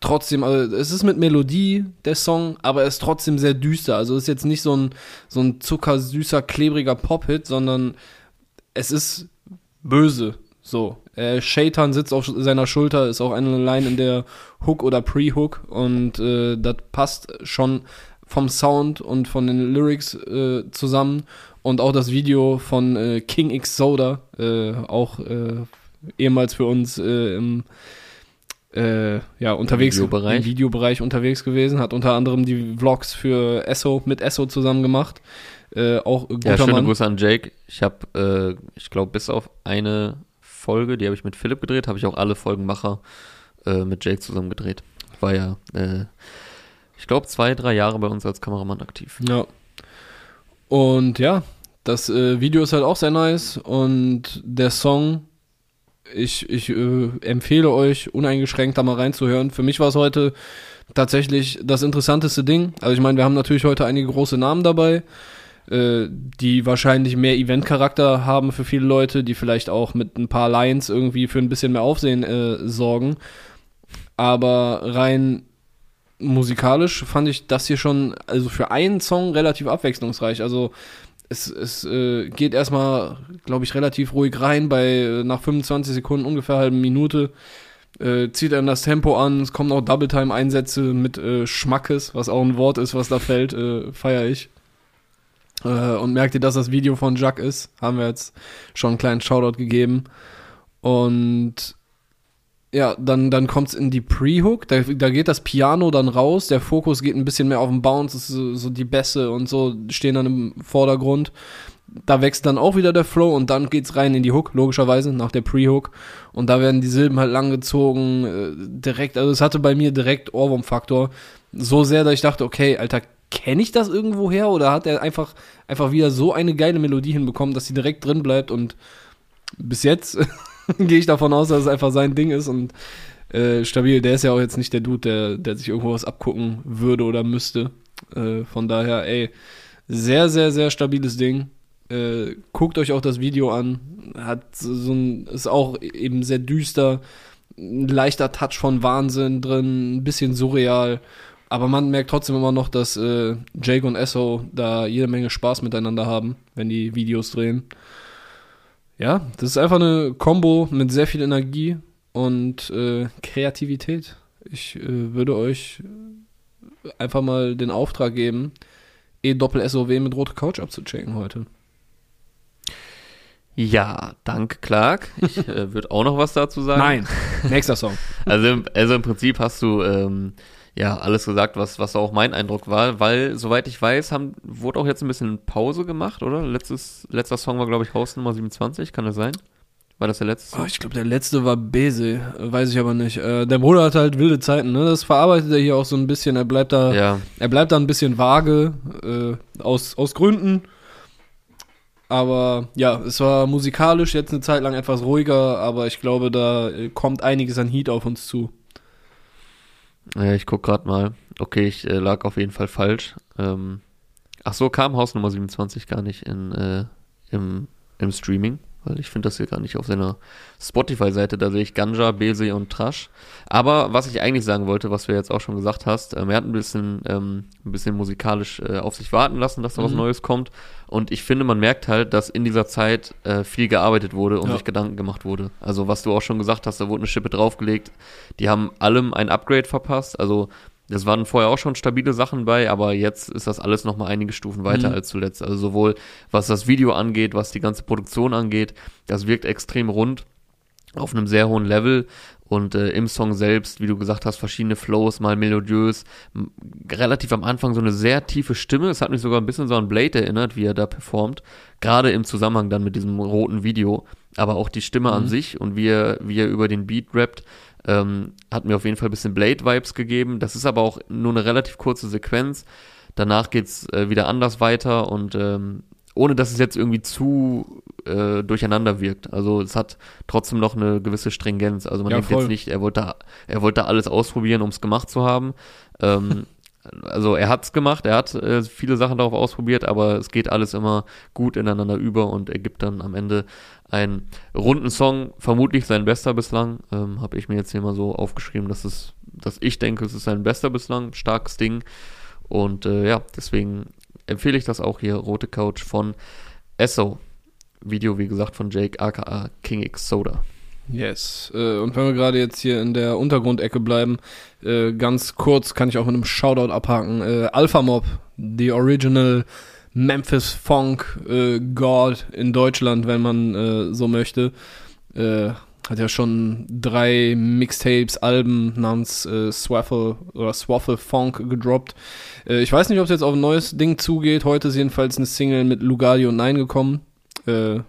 [0.00, 3.96] trotzdem, also es ist mit Melodie der Song, aber er ist trotzdem sehr düster.
[3.96, 4.90] Also es ist jetzt nicht so ein,
[5.28, 7.94] so ein zuckersüßer, klebriger Pop-Hit, sondern
[8.74, 9.28] es ist
[9.82, 10.36] böse.
[10.70, 10.96] So.
[11.16, 14.24] Äh, Shaitan sitzt auf seiner Schulter, ist auch eine Line in der
[14.64, 17.82] Hook oder Pre-Hook und äh, das passt schon
[18.26, 21.24] vom Sound und von den Lyrics äh, zusammen
[21.62, 25.64] und auch das Video von äh, King X Soda, äh, auch äh,
[26.16, 27.64] ehemals für uns äh, im
[28.72, 30.38] äh, ja, unterwegs Videobereich.
[30.38, 35.20] im Videobereich unterwegs gewesen, hat unter anderem die Vlogs für Esso mit Esso zusammen gemacht.
[36.04, 36.84] Auch guter ja, schöne Mann.
[36.84, 37.52] Grüße an Jake.
[37.68, 40.16] Ich habe, ich glaube, bis auf eine
[40.60, 43.00] Folge, die habe ich mit Philipp gedreht, habe ich auch alle Folgenmacher
[43.66, 44.82] äh, mit Jake zusammen gedreht.
[45.20, 46.04] war ja, äh,
[46.98, 49.18] ich glaube, zwei, drei Jahre bei uns als Kameramann aktiv.
[49.26, 49.46] Ja.
[50.68, 51.42] Und ja,
[51.84, 55.26] das äh, Video ist halt auch sehr nice und der Song,
[56.14, 59.50] ich, ich äh, empfehle euch uneingeschränkt da mal reinzuhören.
[59.50, 60.34] Für mich war es heute
[60.94, 62.74] tatsächlich das interessanteste Ding.
[62.80, 65.02] Also ich meine, wir haben natürlich heute einige große Namen dabei,
[65.70, 70.48] äh, die wahrscheinlich mehr Event-Charakter haben für viele Leute, die vielleicht auch mit ein paar
[70.48, 73.16] Lines irgendwie für ein bisschen mehr Aufsehen äh, sorgen.
[74.16, 75.42] Aber rein
[76.18, 80.42] musikalisch fand ich das hier schon, also für einen Song relativ abwechslungsreich.
[80.42, 80.72] Also
[81.28, 86.26] es, es äh, geht erstmal, glaube ich, relativ ruhig rein, bei äh, nach 25 Sekunden,
[86.26, 87.30] ungefähr halbe Minute.
[87.98, 92.42] Äh, zieht dann das Tempo an, es kommen auch Double-Time-Einsätze mit äh, Schmackes, was auch
[92.42, 94.48] ein Wort ist, was da fällt, äh, feiere ich.
[95.64, 97.70] Äh, und merkt ihr, dass das Video von Jacques ist?
[97.80, 98.34] Haben wir jetzt
[98.74, 100.04] schon einen kleinen Shoutout gegeben.
[100.80, 101.76] Und
[102.72, 106.46] ja, dann, dann kommt es in die Pre-Hook, da, da geht das Piano dann raus,
[106.46, 109.74] der Fokus geht ein bisschen mehr auf den Bounce, so, so die Bässe und so
[109.88, 111.32] stehen dann im Vordergrund.
[112.06, 115.12] Da wächst dann auch wieder der Flow und dann geht's rein in die Hook, logischerweise,
[115.12, 115.90] nach der Pre-Hook.
[116.32, 120.32] Und da werden die Silben halt langgezogen, äh, direkt, also es hatte bei mir direkt
[120.32, 121.10] Ohrwurm-Faktor.
[121.52, 125.02] So sehr, dass ich dachte, okay, Alter, kenne ich das irgendwo her oder hat er
[125.02, 125.34] einfach,
[125.68, 128.76] einfach wieder so eine geile Melodie hinbekommen, dass sie direkt drin bleibt und
[129.58, 130.18] bis jetzt
[130.78, 132.72] gehe ich davon aus, dass es einfach sein Ding ist und
[133.32, 134.00] äh, stabil.
[134.00, 137.04] Der ist ja auch jetzt nicht der Dude, der, der sich irgendwo was abgucken würde
[137.04, 137.70] oder müsste.
[138.14, 139.30] Äh, von daher, ey,
[139.88, 141.48] sehr, sehr, sehr stabiles Ding.
[141.88, 143.80] Äh, guckt euch auch das Video an.
[144.16, 147.00] Hat so ein, ist auch eben sehr düster.
[147.56, 151.00] Ein leichter Touch von Wahnsinn drin, ein bisschen surreal.
[151.50, 155.60] Aber man merkt trotzdem immer noch, dass äh, Jake und Esso da jede Menge Spaß
[155.62, 157.64] miteinander haben, wenn die Videos drehen
[159.00, 161.78] ja, das ist einfach eine Combo mit sehr viel Energie
[162.12, 164.16] und äh, Kreativität.
[164.44, 165.82] Ich äh, würde euch
[166.98, 168.52] einfach mal den Auftrag geben,
[169.22, 171.46] E-Doppel-SOW mit rote Couch abzuchecken heute.
[173.56, 175.08] Ja, danke, Clark.
[175.22, 176.80] Ich äh, würde auch noch was dazu sagen.
[176.80, 177.08] Nein,
[177.48, 177.96] nächster Song.
[178.26, 180.34] also, also im Prinzip hast du ähm,
[180.76, 184.78] ja, alles gesagt, was, was auch mein Eindruck war, weil, soweit ich weiß, haben, wurde
[184.78, 186.42] auch jetzt ein bisschen Pause gemacht, oder?
[186.42, 189.32] Letztes, letzter Song war, glaube ich, Haus Nummer 27, kann das sein?
[189.98, 190.58] War das der letzte?
[190.58, 193.18] Oh, ich glaube, der letzte war Bese, weiß ich aber nicht.
[193.18, 194.86] Äh, der Bruder hat halt wilde Zeiten, ne?
[194.86, 196.36] Das verarbeitet er hier auch so ein bisschen.
[196.36, 197.20] Er bleibt da, ja.
[197.38, 200.62] er bleibt da ein bisschen vage, äh, aus, aus Gründen.
[202.08, 206.70] Aber ja, es war musikalisch jetzt eine Zeit lang etwas ruhiger, aber ich glaube, da
[206.94, 208.50] kommt einiges an Heat auf uns zu.
[210.16, 211.14] Ja, ich guck gerade mal.
[211.38, 213.14] Okay, ich äh, lag auf jeden Fall falsch.
[213.38, 213.80] Ähm,
[214.44, 216.84] ach so, kam Haus Nummer 27 gar nicht in, äh,
[217.30, 217.68] im,
[217.98, 220.16] im Streaming weil ich finde das hier gar nicht auf seiner
[220.60, 221.36] Spotify-Seite.
[221.36, 223.10] Da sehe ich Ganja, Bese und Trash.
[223.46, 226.36] Aber was ich eigentlich sagen wollte, was du jetzt auch schon gesagt hast, ähm, er
[226.36, 229.86] hat ein bisschen, ähm, ein bisschen musikalisch äh, auf sich warten lassen, dass da mhm.
[229.86, 230.50] was Neues kommt.
[230.86, 234.48] Und ich finde, man merkt halt, dass in dieser Zeit äh, viel gearbeitet wurde und
[234.48, 234.54] ja.
[234.54, 235.50] sich Gedanken gemacht wurde.
[235.60, 237.92] Also was du auch schon gesagt hast, da wurde eine Schippe draufgelegt.
[238.40, 240.18] Die haben allem ein Upgrade verpasst.
[240.18, 240.48] Also
[240.90, 244.32] das waren vorher auch schon stabile Sachen bei, aber jetzt ist das alles nochmal einige
[244.32, 244.94] Stufen weiter mhm.
[244.96, 245.42] als zuletzt.
[245.42, 245.94] Also sowohl
[246.30, 248.74] was das Video angeht, was die ganze Produktion angeht,
[249.06, 250.24] das wirkt extrem rund
[250.94, 252.06] auf einem sehr hohen Level
[252.50, 256.02] und äh, im Song selbst, wie du gesagt hast, verschiedene Flows, mal melodiös,
[256.90, 258.90] relativ am Anfang so eine sehr tiefe Stimme.
[258.90, 261.44] Es hat mich sogar ein bisschen so an Blade erinnert, wie er da performt,
[261.78, 264.04] gerade im Zusammenhang dann mit diesem roten Video,
[264.36, 265.14] aber auch die Stimme mhm.
[265.14, 267.44] an sich und wie er, wie er über den Beat rappt,
[267.86, 270.38] ähm, hat mir auf jeden Fall ein bisschen Blade-Vibes gegeben.
[270.38, 272.64] Das ist aber auch nur eine relativ kurze Sequenz.
[273.14, 275.82] Danach geht's äh, wieder anders weiter und ähm,
[276.14, 279.32] ohne dass es jetzt irgendwie zu äh, durcheinander wirkt.
[279.32, 281.86] Also es hat trotzdem noch eine gewisse Stringenz.
[281.86, 282.42] Also man ja, denkt voll.
[282.42, 283.14] jetzt nicht, er wollte,
[283.46, 285.54] er wollte alles ausprobieren, um es gemacht zu haben.
[286.00, 286.46] Ähm,
[287.02, 290.74] also er hat's gemacht, er hat äh, viele Sachen darauf ausprobiert, aber es geht alles
[290.74, 293.44] immer gut ineinander über und er gibt dann am Ende
[293.88, 296.80] einen runden Song, vermutlich sein bester bislang.
[296.92, 300.14] Ähm, Habe ich mir jetzt hier mal so aufgeschrieben, dass es, dass ich denke, es
[300.14, 301.84] ist sein bester bislang, starkes Ding.
[302.48, 303.86] Und äh, ja, deswegen
[304.26, 306.14] empfehle ich das auch hier, Rote Couch von
[306.76, 307.18] Esso.
[307.82, 310.42] Video, wie gesagt, von Jake aka King X Soda.
[310.92, 311.52] Yes.
[311.54, 314.18] Äh, und wenn wir gerade jetzt hier in der Untergrundecke bleiben,
[314.62, 317.22] äh, ganz kurz kann ich auch mit einem Shoutout abhaken.
[317.22, 318.04] Äh, Alpha Mob,
[318.36, 319.44] the original
[319.92, 321.18] Memphis Funk
[321.74, 324.52] God in Deutschland, wenn man so möchte.
[325.16, 331.96] Hat ja schon drei Mixtapes, Alben namens Swaffle oder Swaffle Funk gedroppt.
[332.46, 334.44] Ich weiß nicht, ob es jetzt auf ein neues Ding zugeht.
[334.44, 337.00] Heute ist jedenfalls eine Single mit Lugardio 9 gekommen.
[337.46, 337.80] Äh,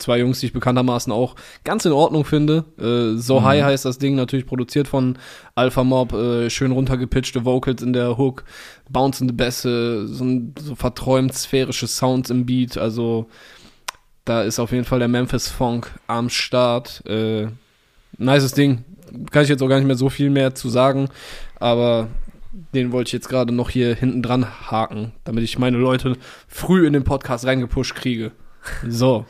[0.00, 2.64] zwei Jungs, die ich bekanntermaßen auch ganz in Ordnung finde.
[2.78, 3.44] Äh, so mhm.
[3.44, 5.18] High heißt das Ding, natürlich produziert von
[5.54, 8.44] Alpha Mob, äh, schön runtergepitchte Vocals in der Hook,
[8.88, 10.24] bouncende Bässe, so,
[10.58, 12.76] so verträumt sphärische Sounds im Beat.
[12.76, 13.26] Also
[14.24, 17.04] da ist auf jeden Fall der Memphis Funk am Start.
[17.06, 17.48] Äh,
[18.18, 18.84] nices Ding.
[19.30, 21.08] Kann ich jetzt auch gar nicht mehr so viel mehr zu sagen,
[21.58, 22.08] aber
[22.74, 26.16] den wollte ich jetzt gerade noch hier hinten dran haken, damit ich meine Leute
[26.48, 28.32] früh in den Podcast reingepusht kriege.
[28.88, 29.26] So.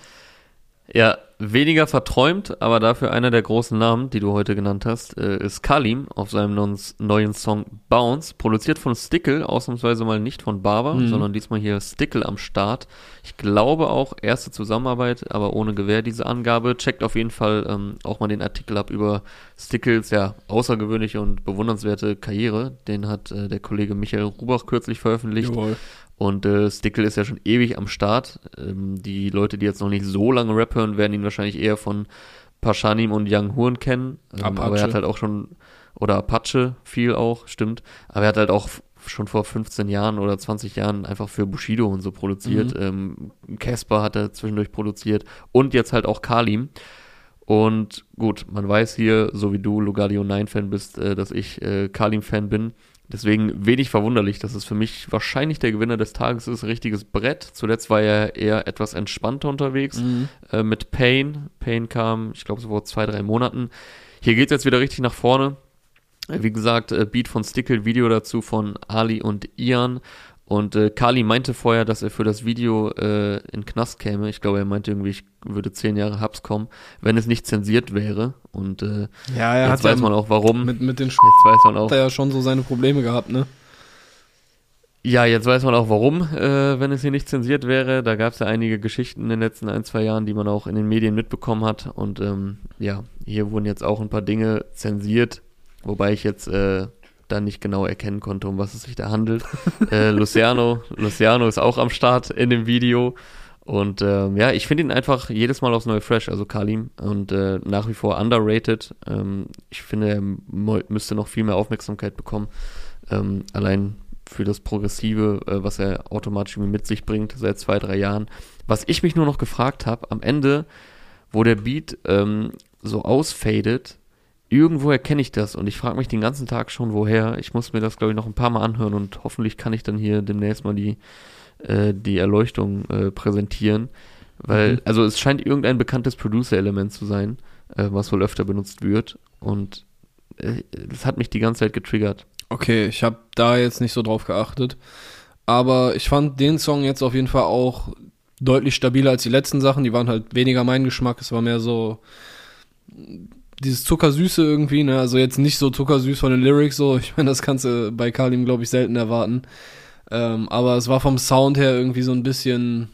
[0.93, 5.39] Ja, weniger verträumt, aber dafür einer der großen Namen, die du heute genannt hast, äh,
[5.39, 6.55] ist Kalim auf seinem
[6.99, 11.09] neuen Song Bounce, produziert von Stickle, ausnahmsweise mal nicht von Barber, mhm.
[11.09, 12.89] sondern diesmal hier Stickle am Start.
[13.23, 16.77] Ich glaube auch erste Zusammenarbeit, aber ohne Gewähr diese Angabe.
[16.77, 19.23] Checkt auf jeden Fall ähm, auch mal den Artikel ab über
[19.57, 22.77] Stickles, ja, außergewöhnliche und bewundernswerte Karriere.
[22.87, 25.51] Den hat äh, der Kollege Michael Rubach kürzlich veröffentlicht.
[25.51, 25.77] Jawohl.
[26.21, 28.41] Und äh, Stickle ist ja schon ewig am Start.
[28.59, 31.79] Ähm, die Leute, die jetzt noch nicht so lange Rap hören, werden ihn wahrscheinlich eher
[31.79, 32.07] von
[32.61, 34.19] Pashanim und Young Horn kennen.
[34.37, 35.49] Ähm, aber er hat halt auch schon,
[35.95, 37.83] oder Apache viel auch, stimmt.
[38.11, 38.69] Aber er hat halt auch
[39.07, 42.79] schon vor 15 Jahren oder 20 Jahren einfach für Bushido und so produziert.
[42.79, 43.31] Mhm.
[43.59, 46.69] Casper ähm, hat er zwischendurch produziert und jetzt halt auch Kalim.
[47.51, 51.89] Und gut, man weiß hier, so wie du Lugardio 9-Fan bist, äh, dass ich äh,
[51.89, 52.75] Kalim-Fan bin.
[53.09, 56.63] Deswegen wenig verwunderlich, dass es für mich wahrscheinlich der Gewinner des Tages ist.
[56.63, 57.43] Richtiges Brett.
[57.43, 60.29] Zuletzt war er eher etwas entspannter unterwegs mhm.
[60.53, 61.51] äh, mit Pain.
[61.59, 63.71] Pain kam, ich glaube, so vor zwei, drei Monaten.
[64.23, 65.57] Hier geht es jetzt wieder richtig nach vorne.
[66.29, 69.99] Wie gesagt, äh, Beat von Stickle, Video dazu von Ali und Ian.
[70.51, 74.29] Und äh, Kali meinte vorher, dass er für das Video äh, in Knast käme.
[74.29, 76.67] Ich glaube, er meinte irgendwie, ich würde zehn Jahre Hubs kommen,
[77.01, 78.35] wenn es nicht zensiert wäre.
[78.51, 79.07] Und äh,
[79.39, 80.65] ja, er jetzt weiß ja man auch warum.
[80.65, 81.85] Mit, mit den jetzt weiß man auch.
[81.85, 83.47] Hat er ja schon so seine Probleme gehabt, ne?
[85.05, 88.03] Ja, jetzt weiß man auch warum, äh, wenn es hier nicht zensiert wäre.
[88.03, 90.67] Da gab es ja einige Geschichten in den letzten ein, zwei Jahren, die man auch
[90.67, 91.87] in den Medien mitbekommen hat.
[91.95, 95.43] Und ähm, ja, hier wurden jetzt auch ein paar Dinge zensiert,
[95.85, 96.89] wobei ich jetzt äh,
[97.33, 99.45] dann nicht genau erkennen konnte, um was es sich da handelt.
[99.91, 103.15] äh, Luciano, Luciano ist auch am Start in dem Video.
[103.61, 106.91] Und ähm, ja, ich finde ihn einfach jedes Mal aufs Neue fresh, also Kalim.
[107.01, 108.95] Und äh, nach wie vor underrated.
[109.07, 112.49] Ähm, ich finde, er müsste noch viel mehr Aufmerksamkeit bekommen.
[113.11, 113.97] Ähm, allein
[114.29, 118.27] für das Progressive, äh, was er automatisch mit sich bringt seit zwei, drei Jahren.
[118.67, 120.67] Was ich mich nur noch gefragt habe, am Ende,
[121.31, 124.00] wo der Beat ähm, so ausfadet,
[124.51, 127.39] irgendwo erkenne ich das und ich frage mich den ganzen Tag schon, woher.
[127.39, 129.83] Ich muss mir das, glaube ich, noch ein paar Mal anhören und hoffentlich kann ich
[129.83, 130.99] dann hier demnächst mal die,
[131.61, 133.89] äh, die Erleuchtung äh, präsentieren.
[134.39, 134.81] Weil, mhm.
[134.85, 137.39] also es scheint irgendein bekanntes Producer-Element zu sein,
[137.77, 139.19] äh, was wohl öfter benutzt wird.
[139.39, 139.87] Und
[140.39, 142.27] äh, das hat mich die ganze Zeit getriggert.
[142.49, 144.77] Okay, ich habe da jetzt nicht so drauf geachtet.
[145.47, 147.95] Aber ich fand den Song jetzt auf jeden Fall auch
[148.41, 149.85] deutlich stabiler als die letzten Sachen.
[149.85, 151.21] Die waren halt weniger mein Geschmack.
[151.21, 152.01] Es war mehr so
[153.61, 154.99] dieses Zuckersüße irgendwie, ne?
[154.99, 156.97] Also jetzt nicht so zuckersüß von den Lyrics, so.
[156.99, 159.43] Ich meine, das kannst du bei Kalim, glaube ich, selten erwarten.
[160.11, 162.89] Ähm, aber es war vom Sound her irgendwie so ein bisschen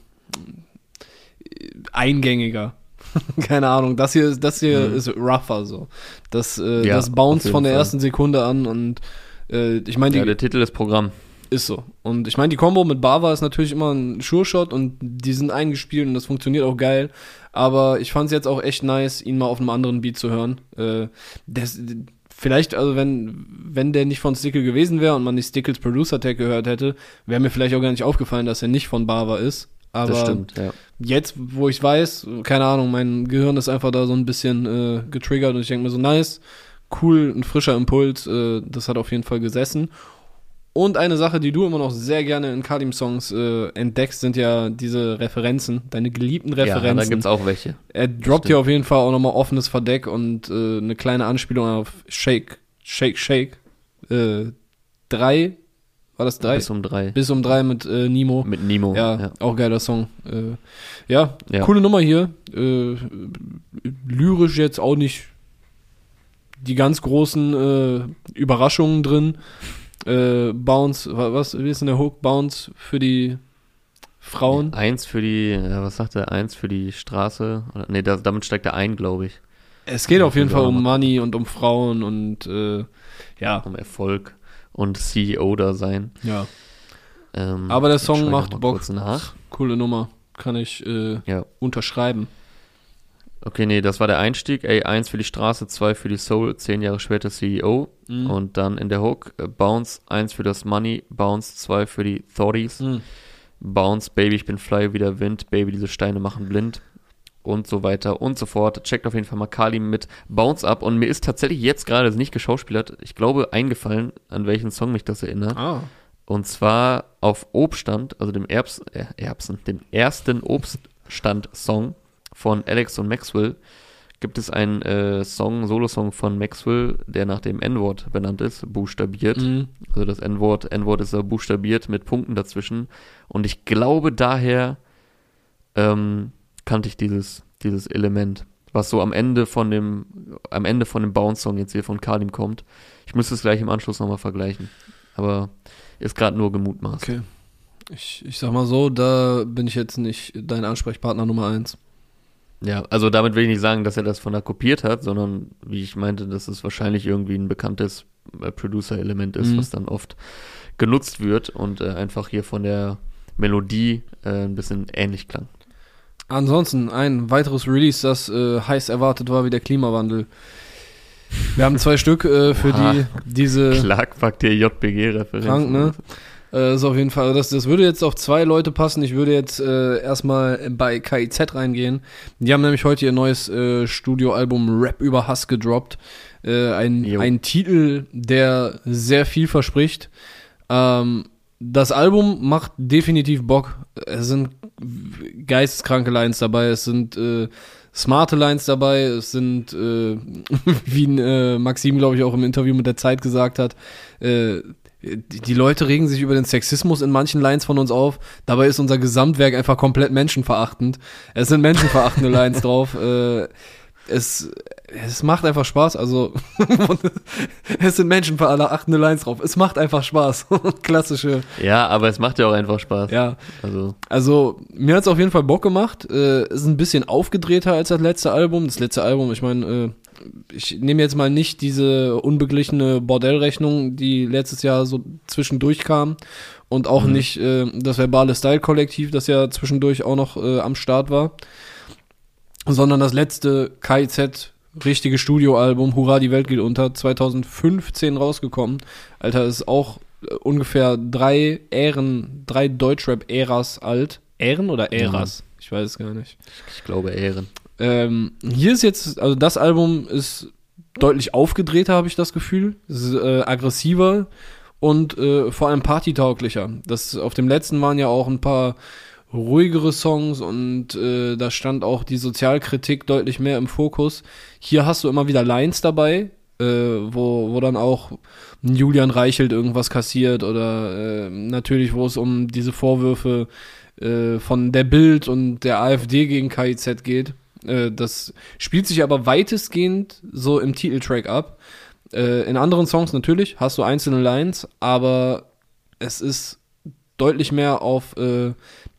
[1.92, 2.74] eingängiger.
[3.40, 4.96] Keine Ahnung, das hier, das hier mhm.
[4.96, 5.88] ist rougher so.
[6.30, 7.78] Das, äh, ja, das bounce von der Fall.
[7.78, 9.00] ersten Sekunde an und
[9.50, 11.12] äh, ich meine, ja, der Titel ist Programm.
[11.50, 11.84] Ist so.
[12.02, 15.50] Und ich meine, die Combo mit Bava ist natürlich immer ein Sure-Shot und die sind
[15.50, 17.10] eingespielt und das funktioniert auch geil.
[17.52, 20.30] Aber ich fand es jetzt auch echt nice, ihn mal auf einem anderen Beat zu
[20.30, 20.60] hören.
[20.76, 21.08] Äh,
[21.46, 21.80] das,
[22.36, 26.20] vielleicht, also wenn, wenn der nicht von Stickle gewesen wäre und man nicht Stickles Producer
[26.20, 29.38] Tag gehört hätte, wäre mir vielleicht auch gar nicht aufgefallen, dass er nicht von Bava
[29.38, 29.68] ist.
[29.92, 30.72] Aber das stimmt, ja.
[30.98, 35.02] jetzt, wo ich weiß, keine Ahnung, mein Gehirn ist einfach da so ein bisschen äh,
[35.10, 36.40] getriggert und ich denke mir so, nice,
[37.00, 39.88] cool, ein frischer Impuls, äh, das hat auf jeden Fall gesessen.
[40.76, 44.68] Und eine Sache, die du immer noch sehr gerne in Kalim-Songs äh, entdeckst, sind ja
[44.68, 46.98] diese Referenzen, deine geliebten Referenzen.
[46.98, 47.76] Ja, da gibt's auch welche.
[47.94, 51.66] Er droppt hier auf jeden Fall auch nochmal offenes Verdeck und äh, eine kleine Anspielung
[51.66, 53.56] auf Shake, Shake, Shake.
[54.10, 54.52] Äh,
[55.08, 55.56] drei,
[56.18, 56.56] war das drei?
[56.56, 57.10] Bis um drei.
[57.10, 58.44] Bis um drei mit äh, Nemo.
[58.46, 58.94] Mit Nemo.
[58.94, 59.32] Ja, ja.
[59.40, 60.08] auch geiler Song.
[60.26, 60.58] Äh,
[61.10, 62.28] ja, ja, coole Nummer hier.
[62.54, 62.96] Äh,
[64.06, 65.24] lyrisch jetzt auch nicht
[66.60, 68.00] die ganz großen äh,
[68.34, 69.38] Überraschungen drin
[70.06, 72.22] äh, Bounce, was, wie ist denn der Hook?
[72.22, 73.38] Bounce für die
[74.18, 74.72] Frauen?
[74.72, 76.32] Eins für die, ja, was sagt er?
[76.32, 77.64] Eins für die Straße?
[77.88, 79.40] Ne, damit steigt er ein, glaube ich.
[79.84, 82.84] Es geht auf jeden Fall um Money und um Frauen und äh,
[83.38, 83.58] ja.
[83.58, 84.34] Um Erfolg
[84.72, 86.10] und CEO da sein.
[86.24, 86.46] Ja.
[87.34, 88.88] Ähm, Aber der Song macht Bock.
[88.88, 89.34] Nach.
[89.50, 90.08] Coole Nummer.
[90.36, 91.44] Kann ich äh, ja.
[91.60, 92.26] unterschreiben.
[93.42, 94.64] Okay, nee, das war der Einstieg.
[94.64, 97.88] Ey, eins für die Straße, zwei für die Soul, zehn Jahre später CEO.
[98.08, 98.30] Mhm.
[98.30, 102.24] Und dann in der Hook, äh, Bounce, eins für das Money, Bounce, zwei für die
[102.34, 102.80] Thoughties.
[102.80, 103.02] Mhm.
[103.60, 106.82] Bounce, Baby, ich bin fly wie der Wind, Baby, diese Steine machen blind.
[107.42, 108.82] und so weiter und so fort.
[108.82, 110.82] Checkt auf jeden Fall mal Kali mit Bounce Up.
[110.82, 114.90] Und mir ist tatsächlich jetzt gerade, also nicht geschauspielert, ich glaube, eingefallen, an welchen Song
[114.90, 115.56] mich das erinnert.
[115.56, 115.84] Ah.
[116.24, 121.94] Und zwar auf Obststand, also dem Erbs, äh, Erbsen, dem ersten Obststand-Song
[122.36, 123.56] von Alex und Maxwell
[124.20, 129.38] gibt es einen äh, Song, Solo-Song von Maxwell, der nach dem N-Wort benannt ist, buchstabiert.
[129.38, 129.68] Mhm.
[129.88, 132.88] Also das N-Wort, N-Wort ist ja buchstabiert mit Punkten dazwischen.
[133.28, 134.76] Und ich glaube daher
[135.74, 136.32] ähm,
[136.66, 140.04] kannte ich dieses, dieses Element, was so am Ende von dem,
[140.50, 142.64] am Ende von dem Bounce-Song jetzt hier von Kalim kommt.
[143.06, 144.68] Ich müsste es gleich im Anschluss nochmal vergleichen.
[145.14, 145.48] Aber
[145.98, 147.02] ist gerade nur gemutmaßt.
[147.02, 147.22] Okay.
[147.90, 151.78] Ich, ich sag mal so, da bin ich jetzt nicht dein Ansprechpartner Nummer eins.
[152.62, 155.50] Ja, also damit will ich nicht sagen, dass er das von da kopiert hat, sondern
[155.64, 158.06] wie ich meinte, dass es wahrscheinlich irgendwie ein bekanntes
[158.40, 159.58] äh, Producer-Element ist, mhm.
[159.58, 160.16] was dann oft
[160.78, 162.98] genutzt wird und äh, einfach hier von der
[163.36, 165.48] Melodie äh, ein bisschen ähnlich klang.
[166.28, 170.26] Ansonsten ein weiteres Release, das äh, heiß erwartet war wie der Klimawandel.
[171.56, 172.92] Wir haben zwei Stück äh, für Oha.
[172.92, 175.44] die diese Klagpakt der JPG-Referenz.
[175.44, 175.92] Krank, ne?
[176.52, 179.02] Äh, ist auf jeden Fall, das, das würde jetzt auf zwei Leute passen.
[179.02, 182.02] Ich würde jetzt äh, erstmal bei KIZ reingehen.
[182.38, 185.98] Die haben nämlich heute ihr neues äh, Studioalbum Rap über Hass gedroppt.
[186.42, 190.10] Äh, ein, ein Titel, der sehr viel verspricht.
[190.68, 191.24] Ähm,
[191.58, 193.78] das Album macht definitiv Bock.
[194.06, 194.50] Es sind
[195.46, 197.48] geisteskranke Lines dabei, es sind äh,
[197.94, 200.16] smarte Lines dabei, es sind, äh,
[200.84, 203.74] wie äh, Maxim, glaube ich, auch im Interview mit der Zeit gesagt hat,
[204.20, 204.60] äh,
[205.06, 208.18] die, Leute regen sich über den Sexismus in manchen Lines von uns auf.
[208.44, 210.98] Dabei ist unser Gesamtwerk einfach komplett menschenverachtend.
[211.34, 212.94] Es sind menschenverachtende Lines drauf.
[212.94, 213.48] Äh,
[214.08, 214.50] es,
[214.86, 215.96] es macht einfach Spaß.
[215.96, 216.32] Also,
[217.78, 219.40] es sind Menschen für alle achtende Lines drauf.
[219.42, 220.46] Es macht einfach Spaß.
[220.82, 221.42] Klassische.
[221.62, 223.10] Ja, aber es macht ja auch einfach Spaß.
[223.10, 223.36] Ja.
[223.62, 226.08] Also, also mir hat es auf jeden Fall Bock gemacht.
[226.10, 228.66] Äh, ist ein bisschen aufgedrehter als das letzte Album.
[228.66, 229.90] Das letzte Album, ich meine, äh,
[230.52, 236.16] ich nehme jetzt mal nicht diese unbeglichene Bordellrechnung, die letztes Jahr so zwischendurch kam.
[236.68, 237.12] Und auch mhm.
[237.12, 241.36] nicht äh, das verbale Style-Kollektiv, das ja zwischendurch auch noch äh, am Start war
[242.66, 244.52] sondern das letzte KIZ
[244.84, 248.78] richtige Studioalbum Hurra, die Welt geht unter, 2015 rausgekommen.
[249.18, 254.20] Alter, ist auch äh, ungefähr drei Ähren, drei Deutschrap-Äras alt.
[254.38, 255.40] Ähren oder Äras?
[255.40, 255.46] Mhm.
[255.60, 256.36] Ich weiß es gar nicht.
[256.76, 257.48] Ich glaube Ähren.
[257.78, 260.48] Ähm, hier ist jetzt, also das Album ist
[260.94, 262.76] deutlich aufgedrehter, habe ich das Gefühl.
[262.88, 264.26] Ist, äh, aggressiver
[264.80, 266.70] und äh, vor allem partytauglicher.
[266.86, 268.76] Das auf dem letzten waren ja auch ein paar
[269.32, 274.22] ruhigere Songs und äh, da stand auch die Sozialkritik deutlich mehr im Fokus.
[274.58, 278.12] Hier hast du immer wieder Lines dabei, äh, wo, wo dann auch
[278.62, 283.48] Julian Reichelt irgendwas kassiert oder äh, natürlich, wo es um diese Vorwürfe
[284.00, 287.34] äh, von der Bild und der AfD gegen KIZ geht.
[287.64, 291.58] Äh, das spielt sich aber weitestgehend so im Titeltrack ab.
[292.12, 295.50] Äh, in anderen Songs natürlich hast du einzelne Lines, aber
[295.98, 296.58] es ist
[297.16, 298.52] deutlich mehr auf äh,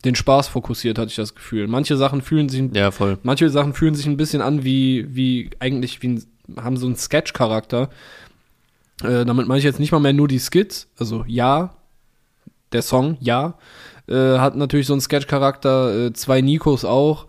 [0.04, 1.68] den Spaß fokussiert, hatte ich das Gefühl.
[1.68, 3.18] Manche Sachen fühlen sich, ja, voll.
[3.22, 6.24] manche Sachen fühlen sich ein bisschen an wie, wie eigentlich, wie ein,
[6.56, 7.90] haben so einen Sketch-Charakter.
[9.02, 11.74] Äh, damit meine ich jetzt nicht mal mehr nur die Skits, also ja,
[12.72, 13.54] der Song, ja,
[14.08, 17.26] äh, hat natürlich so einen Sketch-Charakter, äh, zwei Nikos auch,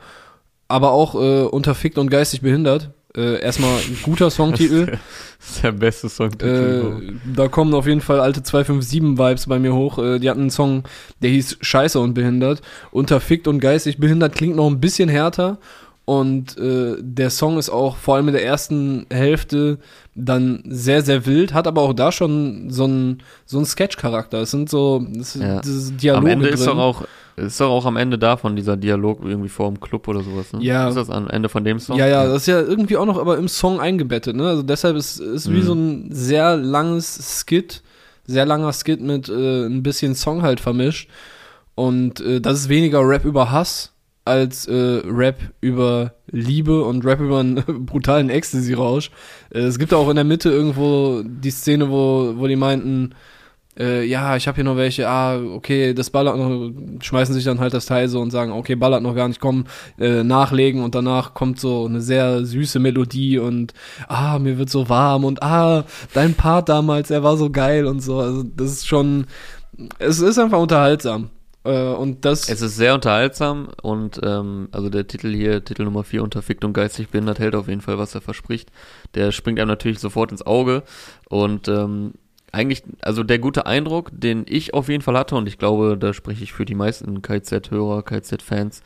[0.70, 2.92] aber auch äh, unterfickt und geistig behindert.
[3.18, 4.98] Äh, erstmal ein guter Songtitel.
[5.40, 7.02] Das ist der beste Songtitel.
[7.02, 9.98] Äh, da kommen auf jeden Fall alte 257-Vibes bei mir hoch.
[9.98, 10.84] Äh, die hatten einen Song,
[11.22, 12.62] der hieß Scheiße und behindert.
[12.92, 15.58] Unterfickt und geistig behindert klingt noch ein bisschen härter.
[16.04, 19.78] Und äh, der Song ist auch vor allem in der ersten Hälfte
[20.14, 24.42] dann sehr, sehr wild, hat aber auch da schon so einen so Sketch-Charakter.
[24.42, 25.62] Es sind so das, ja.
[25.62, 26.18] Dialoge.
[26.18, 26.54] Am Ende drin.
[26.56, 27.04] ist doch auch
[27.46, 30.64] ist doch auch am Ende davon dieser Dialog irgendwie vor dem Club oder sowas, ne?
[30.64, 30.88] Ja.
[30.88, 31.98] Ist das am Ende von dem Song?
[31.98, 34.48] Ja, ja, das ist ja irgendwie auch noch aber im Song eingebettet, ne?
[34.48, 35.54] Also deshalb ist es mhm.
[35.54, 37.82] wie so ein sehr langes Skit,
[38.26, 41.10] sehr langer Skit mit äh, ein bisschen Song halt vermischt.
[41.76, 43.94] Und äh, das ist weniger Rap über Hass
[44.26, 49.12] als äh, Rap über Liebe und Rap über einen brutalen Ecstasy-Rausch.
[49.50, 53.16] Äh, es gibt auch in der Mitte irgendwo die Szene, wo, wo die meinten,
[53.78, 57.60] äh, ja, ich habe hier noch welche, ah, okay, das ballert noch, schmeißen sich dann
[57.60, 59.66] halt das Teil so und sagen, okay, ballert noch gar nicht, komm,
[60.00, 63.74] äh, nachlegen und danach kommt so eine sehr süße Melodie und
[64.08, 68.02] ah, mir wird so warm und ah, dein Part damals, er war so geil und
[68.02, 68.20] so.
[68.20, 69.28] Also das ist schon,
[70.00, 71.30] es ist einfach unterhaltsam.
[71.64, 76.04] Äh, und das es ist sehr unterhaltsam und ähm, also der Titel hier, Titel Nummer
[76.04, 78.72] 4, Unterfickt und geistig behindert, hält auf jeden Fall, was er verspricht.
[79.14, 80.84] Der springt einem natürlich sofort ins Auge
[81.28, 82.14] und ähm,
[82.52, 86.14] eigentlich, also der gute Eindruck, den ich auf jeden Fall hatte, und ich glaube, da
[86.14, 88.82] spreche ich für die meisten KZ-Hörer, KZ-Fans,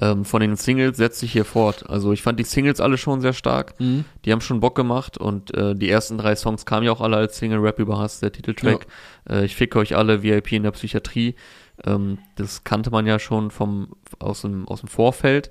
[0.00, 1.88] ähm, von den Singles setzt sich hier fort.
[1.88, 3.78] Also ich fand die Singles alle schon sehr stark.
[3.78, 4.04] Mhm.
[4.24, 7.16] Die haben schon Bock gemacht und äh, die ersten drei Songs kamen ja auch alle
[7.16, 8.86] als Single Rap über Hass, der Titeltrack.
[9.28, 9.40] Ja.
[9.40, 11.34] Äh, ich ficke euch alle, VIP in der Psychiatrie.
[11.84, 13.88] Ähm, das kannte man ja schon vom,
[14.18, 15.50] aus, dem, aus dem Vorfeld.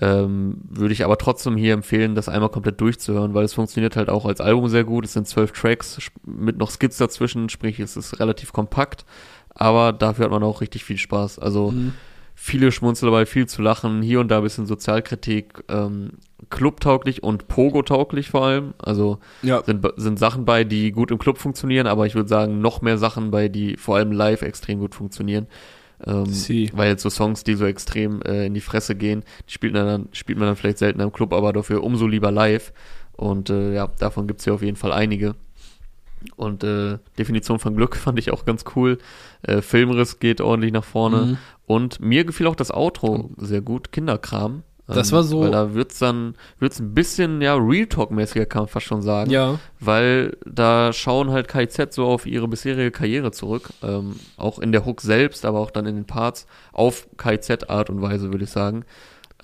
[0.00, 4.10] Ähm, würde ich aber trotzdem hier empfehlen, das einmal komplett durchzuhören, weil es funktioniert halt
[4.10, 5.06] auch als Album sehr gut.
[5.06, 9.06] Es sind zwölf Tracks mit noch Skits dazwischen, sprich es ist relativ kompakt,
[9.50, 11.38] aber dafür hat man auch richtig viel Spaß.
[11.38, 11.94] Also mhm.
[12.34, 16.10] viele Schmunzel dabei, viel zu lachen, hier und da ein bisschen Sozialkritik, ähm,
[16.50, 18.74] clubtauglich und Pogo-tauglich vor allem.
[18.76, 19.62] Also ja.
[19.64, 22.98] sind, sind Sachen bei, die gut im Club funktionieren, aber ich würde sagen, noch mehr
[22.98, 25.46] Sachen bei, die vor allem live extrem gut funktionieren.
[26.04, 26.26] Ähm,
[26.72, 29.86] weil jetzt so Songs, die so extrem äh, in die Fresse gehen, die spielt man,
[29.86, 32.72] dann, spielt man dann vielleicht selten im Club, aber dafür umso lieber live.
[33.12, 35.34] Und äh, ja, davon gibt's ja auf jeden Fall einige.
[36.36, 38.98] Und äh, Definition von Glück fand ich auch ganz cool.
[39.42, 41.22] Äh, Filmriss geht ordentlich nach vorne.
[41.22, 41.38] Mhm.
[41.66, 43.92] Und mir gefiel auch das Outro sehr gut.
[43.92, 44.62] Kinderkram.
[44.88, 45.40] Das war ähm, so.
[45.40, 49.30] Weil da wird's dann, wird's ein bisschen, ja, Real Talk-mäßiger, kann man fast schon sagen.
[49.30, 49.58] Ja.
[49.80, 53.70] Weil da schauen halt KIZ so auf ihre bisherige Karriere zurück.
[53.82, 56.46] Ähm, auch in der Hook selbst, aber auch dann in den Parts.
[56.72, 58.84] Auf KIZ-Art und Weise, würde ich sagen.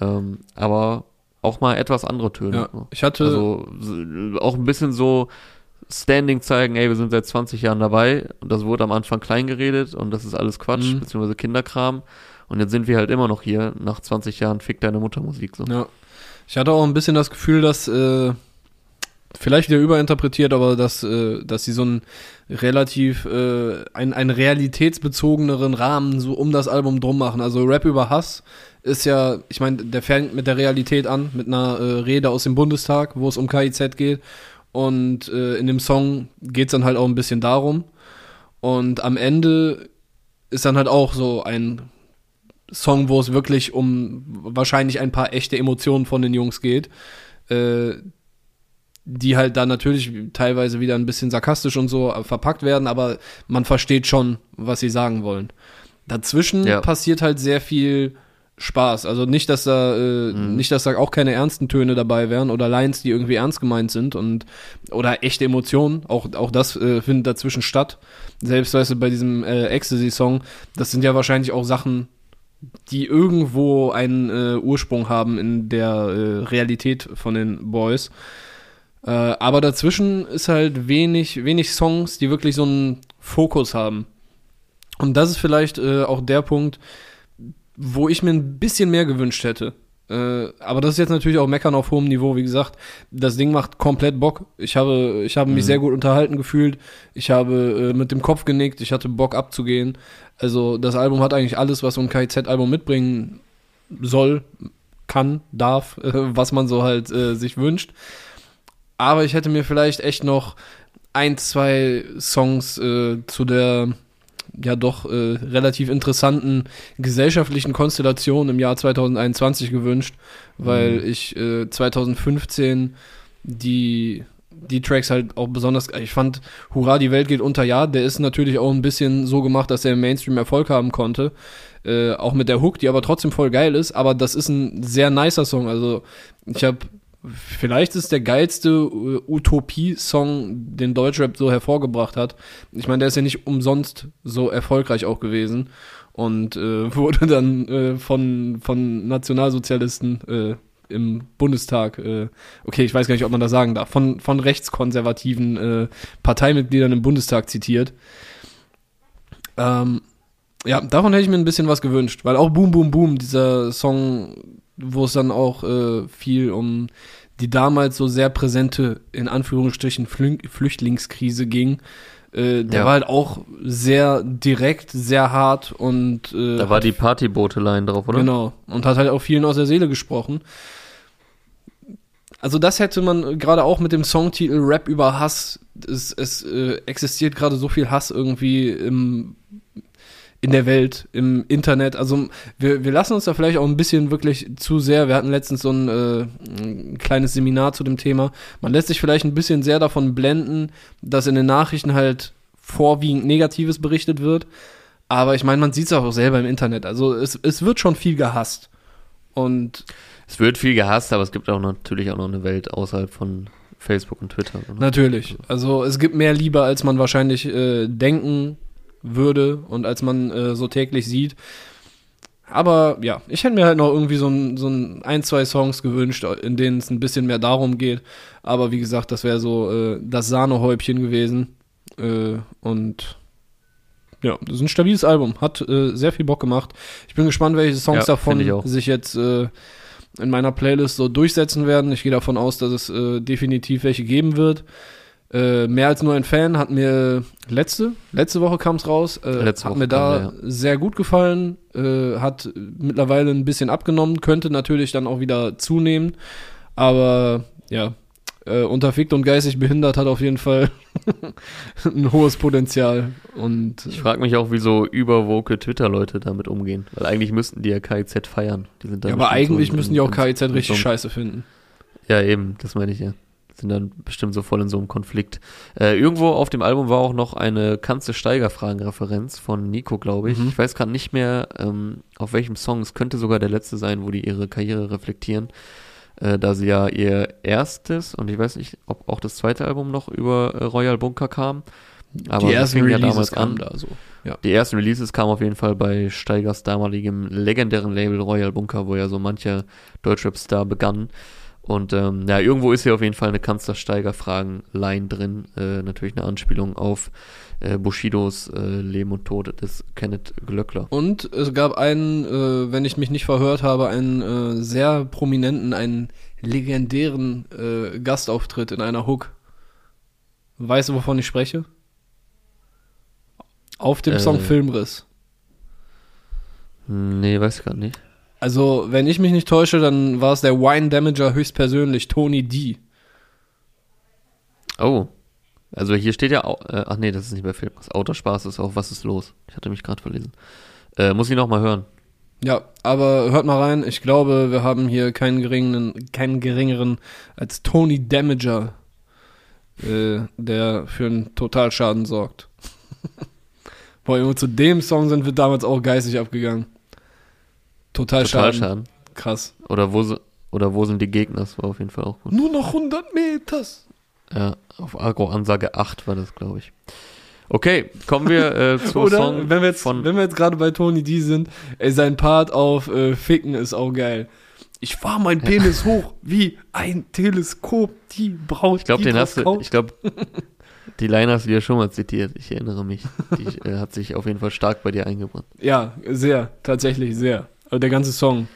[0.01, 1.05] Ähm, aber
[1.43, 2.69] auch mal etwas andere Töne.
[2.73, 3.25] Ja, ich hatte.
[3.25, 3.67] Also
[4.39, 5.29] auch ein bisschen so
[5.91, 8.29] Standing zeigen, ey, wir sind seit 20 Jahren dabei.
[8.41, 11.01] Und das wurde am Anfang klein geredet und das ist alles Quatsch, mhm.
[11.01, 12.03] beziehungsweise Kinderkram.
[12.53, 15.57] Und jetzt sind wir halt immer noch hier, nach 20 Jahren Fick deine Mutter Musik.
[15.57, 15.65] So.
[15.65, 15.87] Ja.
[16.47, 18.35] Ich hatte auch ein bisschen das Gefühl, dass, äh,
[19.41, 22.03] vielleicht wieder überinterpretiert, aber dass, äh, dass sie so einen
[22.51, 27.41] relativ, äh, einen, realitätsbezogeneren Rahmen so um das Album drum machen.
[27.41, 28.43] Also Rap über Hass
[28.83, 32.43] ist ja, ich meine, der fängt mit der Realität an, mit einer äh, Rede aus
[32.43, 34.21] dem Bundestag, wo es um KIZ geht.
[34.73, 37.85] Und äh, in dem Song geht es dann halt auch ein bisschen darum.
[38.61, 39.89] Und am Ende
[40.51, 41.81] ist dann halt auch so ein
[42.73, 46.89] Song, wo es wirklich um wahrscheinlich ein paar echte Emotionen von den Jungs geht,
[47.49, 47.95] äh,
[49.05, 53.19] die halt dann natürlich teilweise wieder ein bisschen sarkastisch und so verpackt werden, aber
[53.49, 55.49] man versteht schon, was sie sagen wollen.
[56.07, 56.81] Dazwischen ja.
[56.81, 58.15] passiert halt sehr viel
[58.59, 59.07] Spaß.
[59.07, 60.57] Also nicht, dass da äh, mhm.
[60.57, 63.91] nicht, dass da auch keine ernsten Töne dabei wären oder Lines, die irgendwie ernst gemeint
[63.91, 64.47] sind und
[64.91, 66.05] oder echte Emotionen.
[66.07, 67.99] Auch auch das äh, findet dazwischen statt.
[68.41, 70.43] Selbst weißt du bei diesem äh, Ecstasy-Song,
[70.77, 72.09] das sind ja wahrscheinlich auch Sachen,
[72.91, 78.11] die irgendwo einen äh, Ursprung haben in der äh, Realität von den Boys.
[79.05, 84.07] Äh, aber dazwischen ist halt wenig, wenig Songs, die wirklich so einen Fokus haben.
[84.99, 86.79] Und das ist vielleicht äh, auch der Punkt,
[87.77, 89.75] wo ich mir ein bisschen mehr gewünscht hätte.
[90.13, 92.37] Äh, aber das ist jetzt natürlich auch Meckern auf hohem Niveau.
[92.37, 92.79] Wie gesagt,
[93.11, 94.45] das Ding macht komplett Bock.
[94.59, 95.67] Ich habe, ich habe mich mhm.
[95.67, 96.79] sehr gut unterhalten gefühlt.
[97.15, 98.81] Ich habe äh, mit dem Kopf genickt.
[98.83, 99.97] Ich hatte Bock abzugehen.
[100.39, 103.41] Also das Album hat eigentlich alles, was so ein KIZ-Album mitbringen
[104.01, 104.43] soll,
[105.07, 107.93] kann, darf, äh, was man so halt äh, sich wünscht.
[108.99, 110.57] Aber ich hätte mir vielleicht echt noch
[111.15, 113.95] ein, zwei Songs äh, zu der
[114.63, 116.65] ja doch äh, relativ interessanten
[116.99, 120.15] gesellschaftlichen Konstellation im Jahr 2021 gewünscht,
[120.59, 121.07] weil mhm.
[121.07, 122.95] ich äh, 2015
[123.45, 124.25] die
[124.69, 126.41] die Tracks halt auch besonders, ich fand
[126.75, 129.85] Hurra, die Welt geht unter, ja, der ist natürlich auch ein bisschen so gemacht, dass
[129.85, 131.33] er im Mainstream Erfolg haben konnte,
[131.85, 134.83] äh, auch mit der Hook, die aber trotzdem voll geil ist, aber das ist ein
[134.83, 136.03] sehr nicer Song, also
[136.47, 136.79] ich habe
[137.25, 142.35] Vielleicht ist der geilste äh, Utopie-Song, den Deutschrap so hervorgebracht hat.
[142.73, 145.71] Ich meine, der ist ja nicht umsonst so erfolgreich auch gewesen
[146.13, 150.57] und äh, wurde dann äh, von, von Nationalsozialisten äh,
[150.89, 152.29] im Bundestag, äh,
[152.65, 155.89] okay, ich weiß gar nicht, ob man das sagen darf, von, von rechtskonservativen äh,
[156.23, 157.93] Parteimitgliedern im Bundestag zitiert.
[159.57, 160.03] Ähm,
[160.65, 163.73] ja, davon hätte ich mir ein bisschen was gewünscht, weil auch Boom Boom Boom, dieser
[163.73, 166.89] Song wo es dann auch äh, viel um
[167.41, 171.79] die damals so sehr präsente, in Anführungsstrichen, Flü Flüchtlingskrise ging.
[172.33, 172.85] Äh, der ja.
[172.85, 178.21] war halt auch sehr direkt, sehr hart und äh, Da war die Partybote-Line drauf, oder?
[178.21, 178.53] Genau.
[178.67, 180.41] Und hat halt auch vielen aus der Seele gesprochen.
[182.41, 185.61] Also das hätte man gerade auch mit dem Songtitel Rap über Hass.
[185.87, 189.37] Es, es äh, existiert gerade so viel Hass irgendwie im
[190.43, 191.95] in der Welt, im Internet.
[191.95, 192.29] Also
[192.59, 195.07] wir, wir lassen uns da vielleicht auch ein bisschen wirklich zu sehr.
[195.07, 196.27] Wir hatten letztens so ein, äh,
[196.61, 198.33] ein kleines Seminar zu dem Thema.
[198.61, 203.25] Man lässt sich vielleicht ein bisschen sehr davon blenden, dass in den Nachrichten halt vorwiegend
[203.25, 204.49] Negatives berichtet wird.
[205.09, 206.87] Aber ich meine, man sieht es auch selber im Internet.
[206.87, 208.69] Also es, es wird schon viel gehasst.
[209.35, 209.85] Und
[210.27, 213.47] es wird viel gehasst, aber es gibt auch natürlich auch noch eine Welt außerhalb von
[213.79, 214.59] Facebook und Twitter.
[214.69, 214.81] Oder?
[214.81, 215.37] Natürlich.
[215.47, 218.57] Also es gibt mehr Liebe, als man wahrscheinlich äh, denken
[219.03, 221.37] würde und als man äh, so täglich sieht.
[222.53, 225.83] Aber ja, ich hätte mir halt noch irgendwie so ein, so ein, ein zwei Songs
[225.83, 228.03] gewünscht, in denen es ein bisschen mehr darum geht.
[228.43, 231.57] Aber wie gesagt, das wäre so äh, das Sahnehäubchen gewesen.
[231.99, 233.17] Äh, und
[234.23, 235.35] ja, das ist ein stabiles Album.
[235.41, 236.71] Hat äh, sehr viel Bock gemacht.
[237.09, 239.49] Ich bin gespannt, welche Songs ja, davon sich jetzt äh,
[240.19, 241.91] in meiner Playlist so durchsetzen werden.
[241.91, 244.65] Ich gehe davon aus, dass es äh, definitiv welche geben wird.
[245.33, 249.31] Äh, mehr als nur ein Fan hat mir letzte, letzte Woche kam es raus, äh,
[249.31, 250.51] letzte hat Woche mir da kam, ja.
[250.51, 256.19] sehr gut gefallen, äh, hat mittlerweile ein bisschen abgenommen, könnte natürlich dann auch wieder zunehmen,
[256.77, 257.95] aber ja,
[258.45, 260.71] äh, unterfickt und geistig behindert hat auf jeden Fall
[261.85, 263.13] ein hohes Potenzial.
[263.35, 267.81] Und ich frage mich auch, wieso überwoke Twitter-Leute damit umgehen, weil eigentlich müssten die ja
[267.81, 268.69] KIZ feiern.
[268.83, 271.45] Die sind ja, aber eigentlich so müssen die auch KIZ richtig scheiße finden.
[272.07, 273.15] Ja, eben, das meine ich ja
[273.63, 275.41] sind dann bestimmt so voll in so einem Konflikt.
[275.79, 280.39] Äh, irgendwo auf dem Album war auch noch eine Kanze Steiger-Fragen-Referenz von Nico, glaube ich.
[280.39, 280.49] Mhm.
[280.49, 282.81] Ich weiß gerade nicht mehr, ähm, auf welchem Song.
[282.81, 285.49] Es könnte sogar der letzte sein, wo die ihre Karriere reflektieren.
[286.17, 289.91] Äh, da sie ja ihr erstes und ich weiß nicht, ob auch das zweite Album
[289.91, 291.63] noch über äh, Royal Bunker kam.
[292.29, 293.89] Aber die ersten Releases ja damals kamen da so.
[294.25, 294.37] Ja.
[294.45, 298.95] Die ersten Releases kamen auf jeden Fall bei Steigers damaligem legendären Label Royal Bunker, wo
[298.95, 299.65] ja so mancher
[300.03, 301.09] Deutschrap-Star begann.
[301.63, 305.45] Und ähm, ja, irgendwo ist hier auf jeden Fall eine Kanzlersteiger-Fragen-Line drin.
[305.57, 307.13] Äh, natürlich eine Anspielung auf
[307.61, 310.89] äh, Bushidos äh, Leben und Tod des Kenneth Glöckler.
[310.91, 315.73] Und es gab einen, äh, wenn ich mich nicht verhört habe, einen äh, sehr prominenten,
[315.73, 316.09] einen
[316.41, 319.31] legendären äh, Gastauftritt in einer Hook.
[320.59, 321.65] Weißt du, wovon ich spreche?
[323.79, 325.07] Auf dem Song Filmriss.
[326.89, 328.01] Nee, weiß ich gar nicht.
[328.43, 332.77] Also, wenn ich mich nicht täusche, dann war es der Wine Damager höchstpersönlich, Tony D.
[334.81, 335.07] Oh.
[335.71, 337.71] Also hier steht ja, äh, ach nee, das ist nicht bei Film.
[337.77, 339.33] Das Autospaß ist auch, was ist los?
[339.49, 340.33] Ich hatte mich gerade verlesen.
[340.97, 341.85] Äh, muss ich noch mal hören.
[342.43, 343.87] Ja, aber hört mal rein.
[343.87, 346.99] Ich glaube, wir haben hier keinen geringeren, keinen geringeren
[347.37, 348.75] als Tony Damager,
[349.85, 352.49] äh, der für einen Totalschaden sorgt.
[354.05, 356.67] Boah, zu dem Song sind wir damals auch geistig abgegangen.
[357.93, 358.61] Total, Total Schaden.
[358.61, 358.85] Schaden.
[359.15, 359.55] Krass.
[359.69, 360.17] Oder wo,
[360.51, 361.41] oder wo sind die Gegner?
[361.41, 362.33] Das war auf jeden Fall auch gut.
[362.33, 363.87] Nur noch 100 Meters.
[364.35, 366.73] Ja, auf Agro-Ansage 8 war das, glaube ich.
[367.49, 370.05] Okay, kommen wir äh, zum Oder, Song wenn wir jetzt, von...
[370.05, 373.75] Wenn wir jetzt gerade bei Tony D sind, ey, sein Part auf äh, Ficken ist
[373.75, 374.29] auch geil.
[374.81, 379.61] Ich fahr mein Penis hoch wie ein Teleskop, die braucht Ich glaube, den hast du,
[379.61, 379.93] ich glaube,
[381.01, 383.03] die Line hast du ja schon mal zitiert, ich erinnere mich.
[383.39, 385.47] Die äh, hat sich auf jeden Fall stark bei dir eingebrannt.
[385.61, 387.49] Ja, sehr, tatsächlich sehr.
[387.73, 388.49] Also der ganze Song.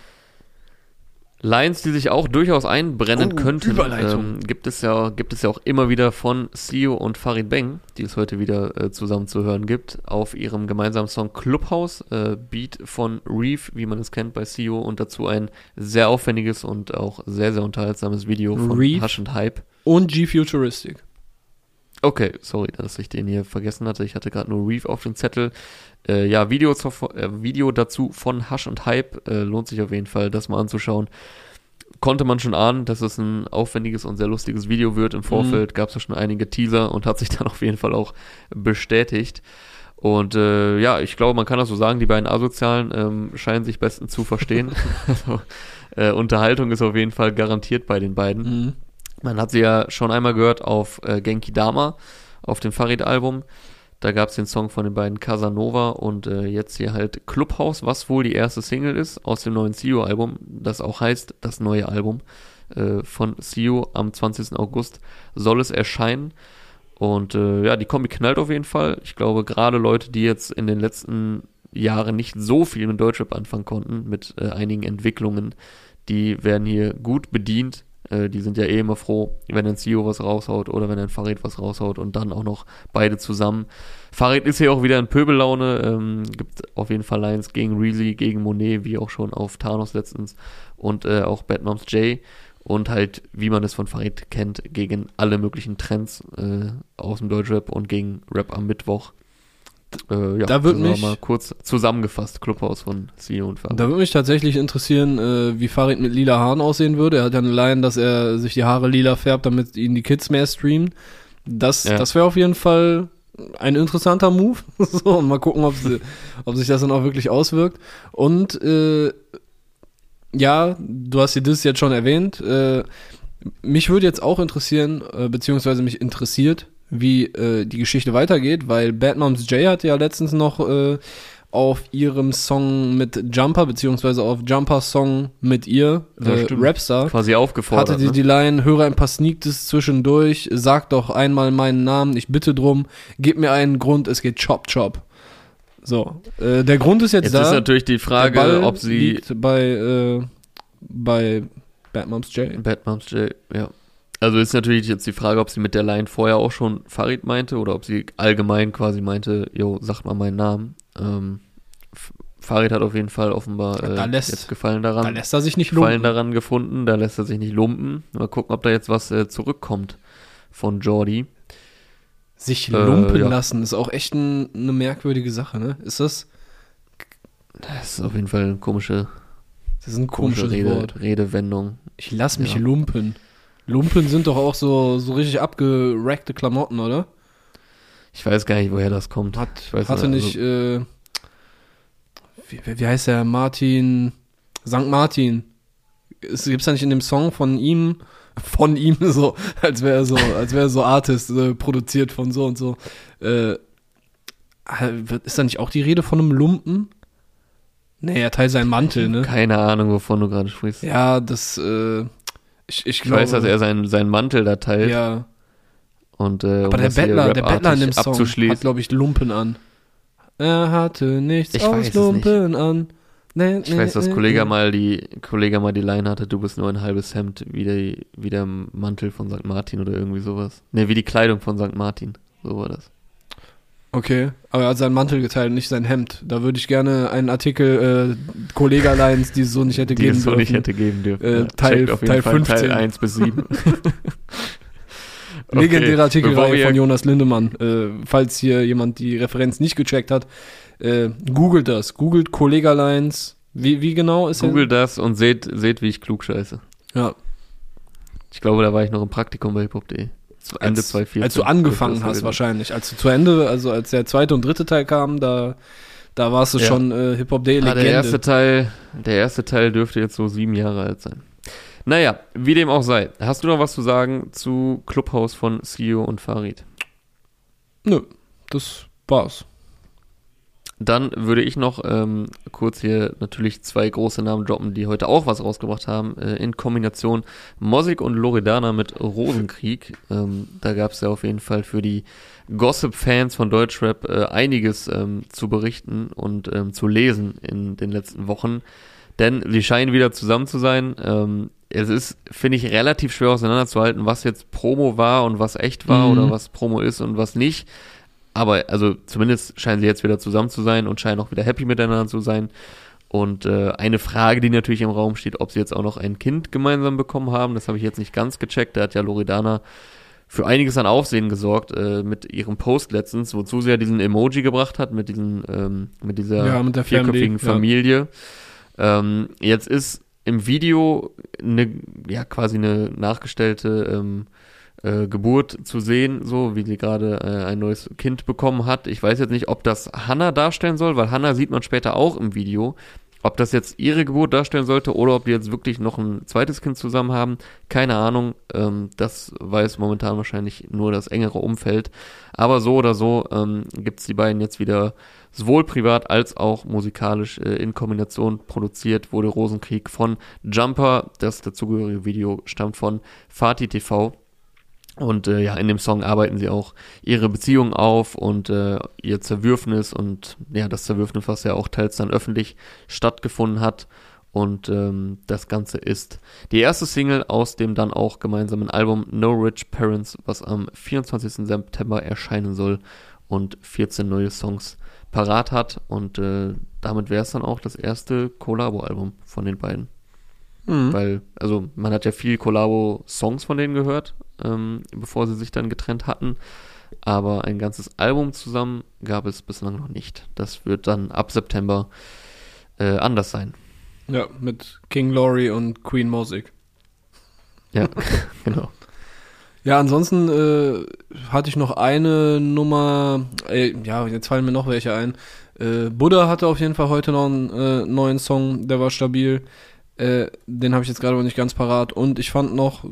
[1.41, 5.49] Lines, die sich auch durchaus einbrennen oh, könnten, ähm, gibt es ja gibt es ja
[5.49, 9.43] auch immer wieder von Sio und Farid Bang, die es heute wieder äh, zusammen zu
[9.43, 14.35] hören gibt, auf ihrem gemeinsamen Song Clubhouse, äh, Beat von Reef, wie man es kennt
[14.35, 19.03] bei Sio und dazu ein sehr aufwendiges und auch sehr sehr unterhaltsames Video von Reef
[19.03, 21.06] Hush and Hype und G Futuristic.
[22.03, 24.05] Okay, sorry, dass ich den hier vergessen hatte.
[24.05, 25.51] Ich hatte gerade nur Reef auf dem Zettel.
[26.09, 29.27] Äh, ja, Video, zu, äh, Video dazu von Hush und Hype.
[29.29, 31.09] Äh, lohnt sich auf jeden Fall, das mal anzuschauen.
[32.01, 35.15] Konnte man schon ahnen, dass es ein aufwendiges und sehr lustiges Video wird.
[35.15, 35.75] Im Vorfeld mhm.
[35.75, 38.13] gab es ja schon einige Teaser und hat sich dann auf jeden Fall auch
[38.55, 39.43] bestätigt.
[39.97, 43.65] Und äh, ja, ich glaube, man kann das so sagen, die beiden Asozialen ähm, scheinen
[43.65, 44.73] sich bestens zu verstehen.
[45.07, 45.41] also,
[45.97, 48.43] äh, Unterhaltung ist auf jeden Fall garantiert bei den beiden.
[48.43, 48.73] Mhm.
[49.23, 51.97] Man hat sie ja schon einmal gehört auf äh, Genki Dama,
[52.43, 53.45] auf dem Farid-Album.
[54.01, 57.85] Da gab es den Song von den beiden Casanova und äh, jetzt hier halt Clubhouse,
[57.85, 61.89] was wohl die erste Single ist aus dem neuen CEO-Album, das auch heißt das neue
[61.89, 62.21] Album
[62.75, 64.59] äh, von CEO am 20.
[64.59, 65.01] August
[65.35, 66.35] soll es erscheinen.
[66.99, 68.99] Und äh, ja, die Kombi knallt auf jeden Fall.
[69.03, 71.43] Ich glaube, gerade Leute, die jetzt in den letzten
[71.73, 75.55] Jahren nicht so viel mit Deutschrap anfangen konnten, mit äh, einigen Entwicklungen,
[76.09, 80.07] die werden hier gut bedient äh, die sind ja eh immer froh, wenn ein CEO
[80.07, 83.67] was raushaut oder wenn ein Farid was raushaut und dann auch noch beide zusammen.
[84.13, 88.15] Farid ist hier auch wieder in Pöbellaune, ähm, gibt auf jeden Fall Lines gegen Reezy,
[88.15, 90.37] gegen Monet, wie auch schon auf Thanos letztens
[90.77, 92.19] und äh, auch Bad Moms J
[92.67, 97.29] und halt, wie man es von Farid kennt, gegen alle möglichen Trends äh, aus dem
[97.29, 99.13] Deutschrap und gegen Rap am Mittwoch.
[100.11, 103.79] Äh, ja, da würde mich mal kurz zusammengefasst Clubhaus von CEO und Farid.
[103.79, 107.19] Da würde mich tatsächlich interessieren, äh, wie Farid mit lila Haaren aussehen würde.
[107.19, 110.03] Er hat ja eine Line, dass er sich die Haare lila färbt, damit ihn die
[110.03, 110.95] Kids mehr streamen.
[111.45, 111.97] Das, ja.
[111.97, 113.09] das wäre auf jeden Fall
[113.59, 114.59] ein interessanter Move.
[114.79, 116.01] so, mal gucken, ob, sie,
[116.45, 117.79] ob sich das dann auch wirklich auswirkt.
[118.13, 119.13] Und äh,
[120.33, 122.41] ja, du hast dir das jetzt schon erwähnt.
[122.41, 122.85] Äh,
[123.63, 128.93] mich würde jetzt auch interessieren, äh, beziehungsweise mich interessiert, wie äh, die Geschichte weitergeht, weil
[128.93, 130.99] Bad Moms J hat ja letztens noch äh,
[131.51, 136.47] auf ihrem Song mit Jumper, beziehungsweise auf Jumper Song mit ihr, Ja, äh.
[136.51, 137.89] Rapstar, Quasi aufgefordert.
[137.89, 138.13] hatte die, ne?
[138.13, 142.87] die Line, höre ein paar Sneaktes zwischendurch, sag doch einmal meinen Namen, ich bitte drum,
[143.19, 145.03] gib mir einen Grund, es geht chop chop.
[145.83, 147.43] So, äh, der Grund ist jetzt, Jetzt da.
[147.43, 150.23] ist natürlich die Frage, ob sie liegt bei, äh,
[150.81, 151.45] bei
[151.93, 152.61] Bad Moms J.
[152.63, 153.71] Bad Moms J, ja.
[154.21, 157.25] Also ist natürlich jetzt die Frage, ob sie mit der Line vorher auch schon Farid
[157.25, 160.75] meinte oder ob sie allgemein quasi meinte, jo, sag mal meinen Namen.
[160.99, 161.41] Ähm,
[162.41, 165.41] Farid hat auf jeden Fall offenbar äh, Da lässt- jetzt Gefallen Da daran, lässt er
[165.43, 166.03] sich nicht Gefallen lumpen.
[166.05, 168.05] daran gefunden, da lässt er sich nicht lumpen.
[168.13, 169.99] Mal gucken, ob da jetzt was äh, zurückkommt
[170.51, 171.27] von Jordi.
[172.37, 173.29] Sich Äh, lumpen ja.
[173.29, 175.77] lassen ist auch echt ein, eine merkwürdige Sache, ne?
[175.83, 176.29] Ist das?
[177.61, 179.09] Das ist auf jeden Fall eine komische,
[179.81, 181.01] Das ist ein komische Rede, Wort.
[181.01, 181.79] Redewendung.
[181.97, 182.61] Ich lass mich Ja.
[182.61, 183.17] lumpen.
[183.67, 187.07] Lumpen sind doch auch so, so richtig abgerackte Klamotten, oder?
[188.13, 189.37] Ich weiß gar nicht, woher das kommt.
[189.37, 190.81] Hat, Ich weiß hatte nicht, nicht, äh,
[192.49, 193.25] wie, wie heißt der?
[193.25, 194.13] Martin,
[194.67, 194.87] St.
[194.87, 195.45] Martin.
[196.23, 197.97] Es gibt's da nicht in dem Song von ihm,
[198.43, 202.33] von ihm so, als wäre er so, als wäre er so Artist, äh, produziert von
[202.33, 202.77] so und so.
[203.21, 203.57] Äh,
[204.81, 206.89] wird- ist da nicht auch die Rede von einem Lumpen?
[208.01, 209.23] Nee, er teilt seinen Mantel, ne?
[209.23, 210.83] Keine Ahnung, wovon du gerade sprichst.
[210.83, 212.05] Ja, das, äh,
[212.69, 213.23] ich, ich glaube.
[213.23, 214.91] weiß, dass er seinen, seinen Mantel da teilt.
[214.91, 215.27] Ja,
[216.17, 219.31] Und, äh, aber um der Bettler, der Bettler in dem Song hat, glaube ich, Lumpen
[219.31, 219.57] an.
[220.39, 222.89] Er hatte nichts Ich aus Lumpen an.
[223.35, 224.45] Nee, Ich weiß, dass nee, Kollege nee.
[224.47, 227.97] mal die Kollege mal die Line hatte, du bist nur ein halbes Hemd, wie der,
[228.17, 229.45] wie der Mantel von St.
[229.45, 230.63] Martin oder irgendwie sowas.
[230.73, 231.75] Ne, wie die Kleidung von St.
[231.75, 232.15] Martin.
[232.43, 232.91] So war das.
[233.97, 236.21] Okay, aber er hat seinen Mantel geteilt, nicht sein Hemd.
[236.27, 240.19] Da würde ich gerne einen Artikel äh, Kollega-Lines, die es so nicht hätte Die geben
[240.19, 240.41] es so dürfen.
[240.41, 241.25] nicht hätte geben dürfen.
[241.25, 242.57] Äh, Ja, Teil- auf jeden Teil Fall 15.
[242.57, 243.45] Teil 1 bis 7.
[245.53, 247.55] Legendäre Bevor Artikelreihe von Jonas Lindemann.
[247.59, 250.27] Äh, falls hier jemand die Referenz nicht gecheckt hat,
[250.79, 251.95] äh, googelt das.
[251.95, 253.37] Googelt Kollega-Lines.
[253.55, 254.41] Wie, wie genau ist?
[254.43, 256.61] Google das und seht, seht, wie ich klug scheiße.
[256.95, 257.15] Ja.
[258.33, 260.09] Ich glaube, da war ich noch im Praktikum bei hiphop.de.
[260.47, 261.23] Zu Ende als, 2014.
[261.23, 262.73] als du angefangen hast wahrscheinlich.
[262.73, 265.57] Als du zu Ende, also als der zweite und dritte Teil kam, da,
[266.15, 266.67] da warst du Ja.
[266.67, 267.71] schon äh, Hip-Hop-Day-Legende.
[267.81, 271.23] Ah, der erste Teil, der erste Teil dürfte jetzt so sieben Jahre alt sein.
[271.85, 273.11] Naja, wie dem auch sei.
[273.21, 276.65] Hast du noch was zu sagen zu Clubhouse von Sio und Farid?
[277.85, 278.01] Nö,
[278.51, 279.45] das war's.
[280.79, 285.25] Dann würde ich noch ähm, kurz hier natürlich zwei große Namen droppen, die heute auch
[285.25, 287.25] was rausgebracht haben, äh, in Kombination
[287.59, 289.97] Mosik und Loredana mit Rosenkrieg.
[290.11, 292.05] Ähm, da gab es ja auf jeden Fall für die
[292.55, 298.27] Gossip-Fans von Deutschrap äh, einiges ähm, zu berichten und ähm, zu lesen in den letzten
[298.29, 298.61] Wochen.
[299.19, 300.95] Denn sie scheinen wieder zusammen zu sein.
[301.03, 305.89] Ähm, es ist, finde ich, relativ schwer auseinanderzuhalten, was jetzt Promo war und was echt
[305.89, 306.13] war Mhm.
[306.19, 307.67] oder was Promo ist und was nicht.
[308.37, 311.65] Aber also zumindest scheinen sie jetzt wieder zusammen zu sein und scheinen auch wieder happy
[311.65, 312.51] miteinander zu sein.
[313.09, 316.19] Und äh, eine Frage, die natürlich im Raum steht, ob sie jetzt auch noch ein
[316.19, 318.77] Kind gemeinsam bekommen haben, das habe ich jetzt nicht ganz gecheckt.
[318.77, 319.63] Da hat ja Loredana
[320.29, 324.43] für einiges an Aufsehen gesorgt äh, mit ihrem Post letztens, wozu sie ja diesen Emoji
[324.43, 328.07] gebracht hat mit diesen ähm, mit dieser Ja, mit vierköpfigen Family, ja.
[328.07, 328.09] Familie.
[328.77, 331.71] Ähm, jetzt ist im Video eine
[332.09, 334.27] ja quasi eine nachgestellte ähm,
[334.83, 338.87] äh, Geburt zu sehen, so wie sie gerade äh, ein neues Kind bekommen hat.
[338.87, 342.17] Ich weiß jetzt nicht, ob das Hannah darstellen soll, weil Hannah sieht man später auch
[342.17, 342.77] im Video.
[343.23, 346.61] Ob das jetzt ihre Geburt darstellen sollte oder ob die jetzt wirklich noch ein zweites
[346.61, 348.37] Kind zusammen haben, keine Ahnung.
[348.55, 351.91] Ähm, das weiß momentan wahrscheinlich nur das engere Umfeld.
[352.35, 354.95] Aber so oder so ähm, gibt es die beiden jetzt wieder
[355.33, 361.11] sowohl privat als auch musikalisch äh, in Kombination produziert, wurde Rosenkrieg von Jumper.
[361.19, 364.13] Das dazugehörige Video stammt von Fatih TV.
[364.97, 369.21] Und äh, ja, in dem Song arbeiten sie auch ihre Beziehung auf und äh, ihr
[369.21, 372.57] Zerwürfnis und ja, das Zerwürfnis, was ja auch teils dann öffentlich
[372.89, 373.89] stattgefunden hat.
[374.33, 376.19] Und ähm, das Ganze ist
[376.51, 381.47] die erste Single aus dem dann auch gemeinsamen Album No Rich Parents, was am 24.
[381.47, 382.79] September erscheinen soll
[383.29, 384.79] und 14 neue Songs
[385.11, 385.81] parat hat.
[385.89, 389.89] Und äh, damit wäre es dann auch das erste Collabo-Album von den beiden.
[390.67, 390.93] Mhm.
[390.93, 395.69] Weil, also man hat ja viel Collabo-Songs von denen gehört, ähm, bevor sie sich dann
[395.69, 396.37] getrennt hatten.
[397.01, 400.29] Aber ein ganzes Album zusammen gab es bislang noch nicht.
[400.35, 401.89] Das wird dann ab September
[402.79, 403.55] äh, anders sein.
[404.09, 406.53] Ja, mit King Laurie und Queen Mosik.
[407.73, 407.89] Ja,
[408.45, 408.71] genau.
[409.65, 410.87] Ja, ansonsten äh,
[411.31, 415.17] hatte ich noch eine Nummer, äh, ja, jetzt fallen mir noch welche ein.
[415.59, 419.43] Äh, Buddha hatte auf jeden Fall heute noch einen äh, neuen Song, der war stabil.
[419.97, 421.93] Äh, den habe ich jetzt gerade aber nicht ganz parat.
[421.93, 422.85] Und ich fand noch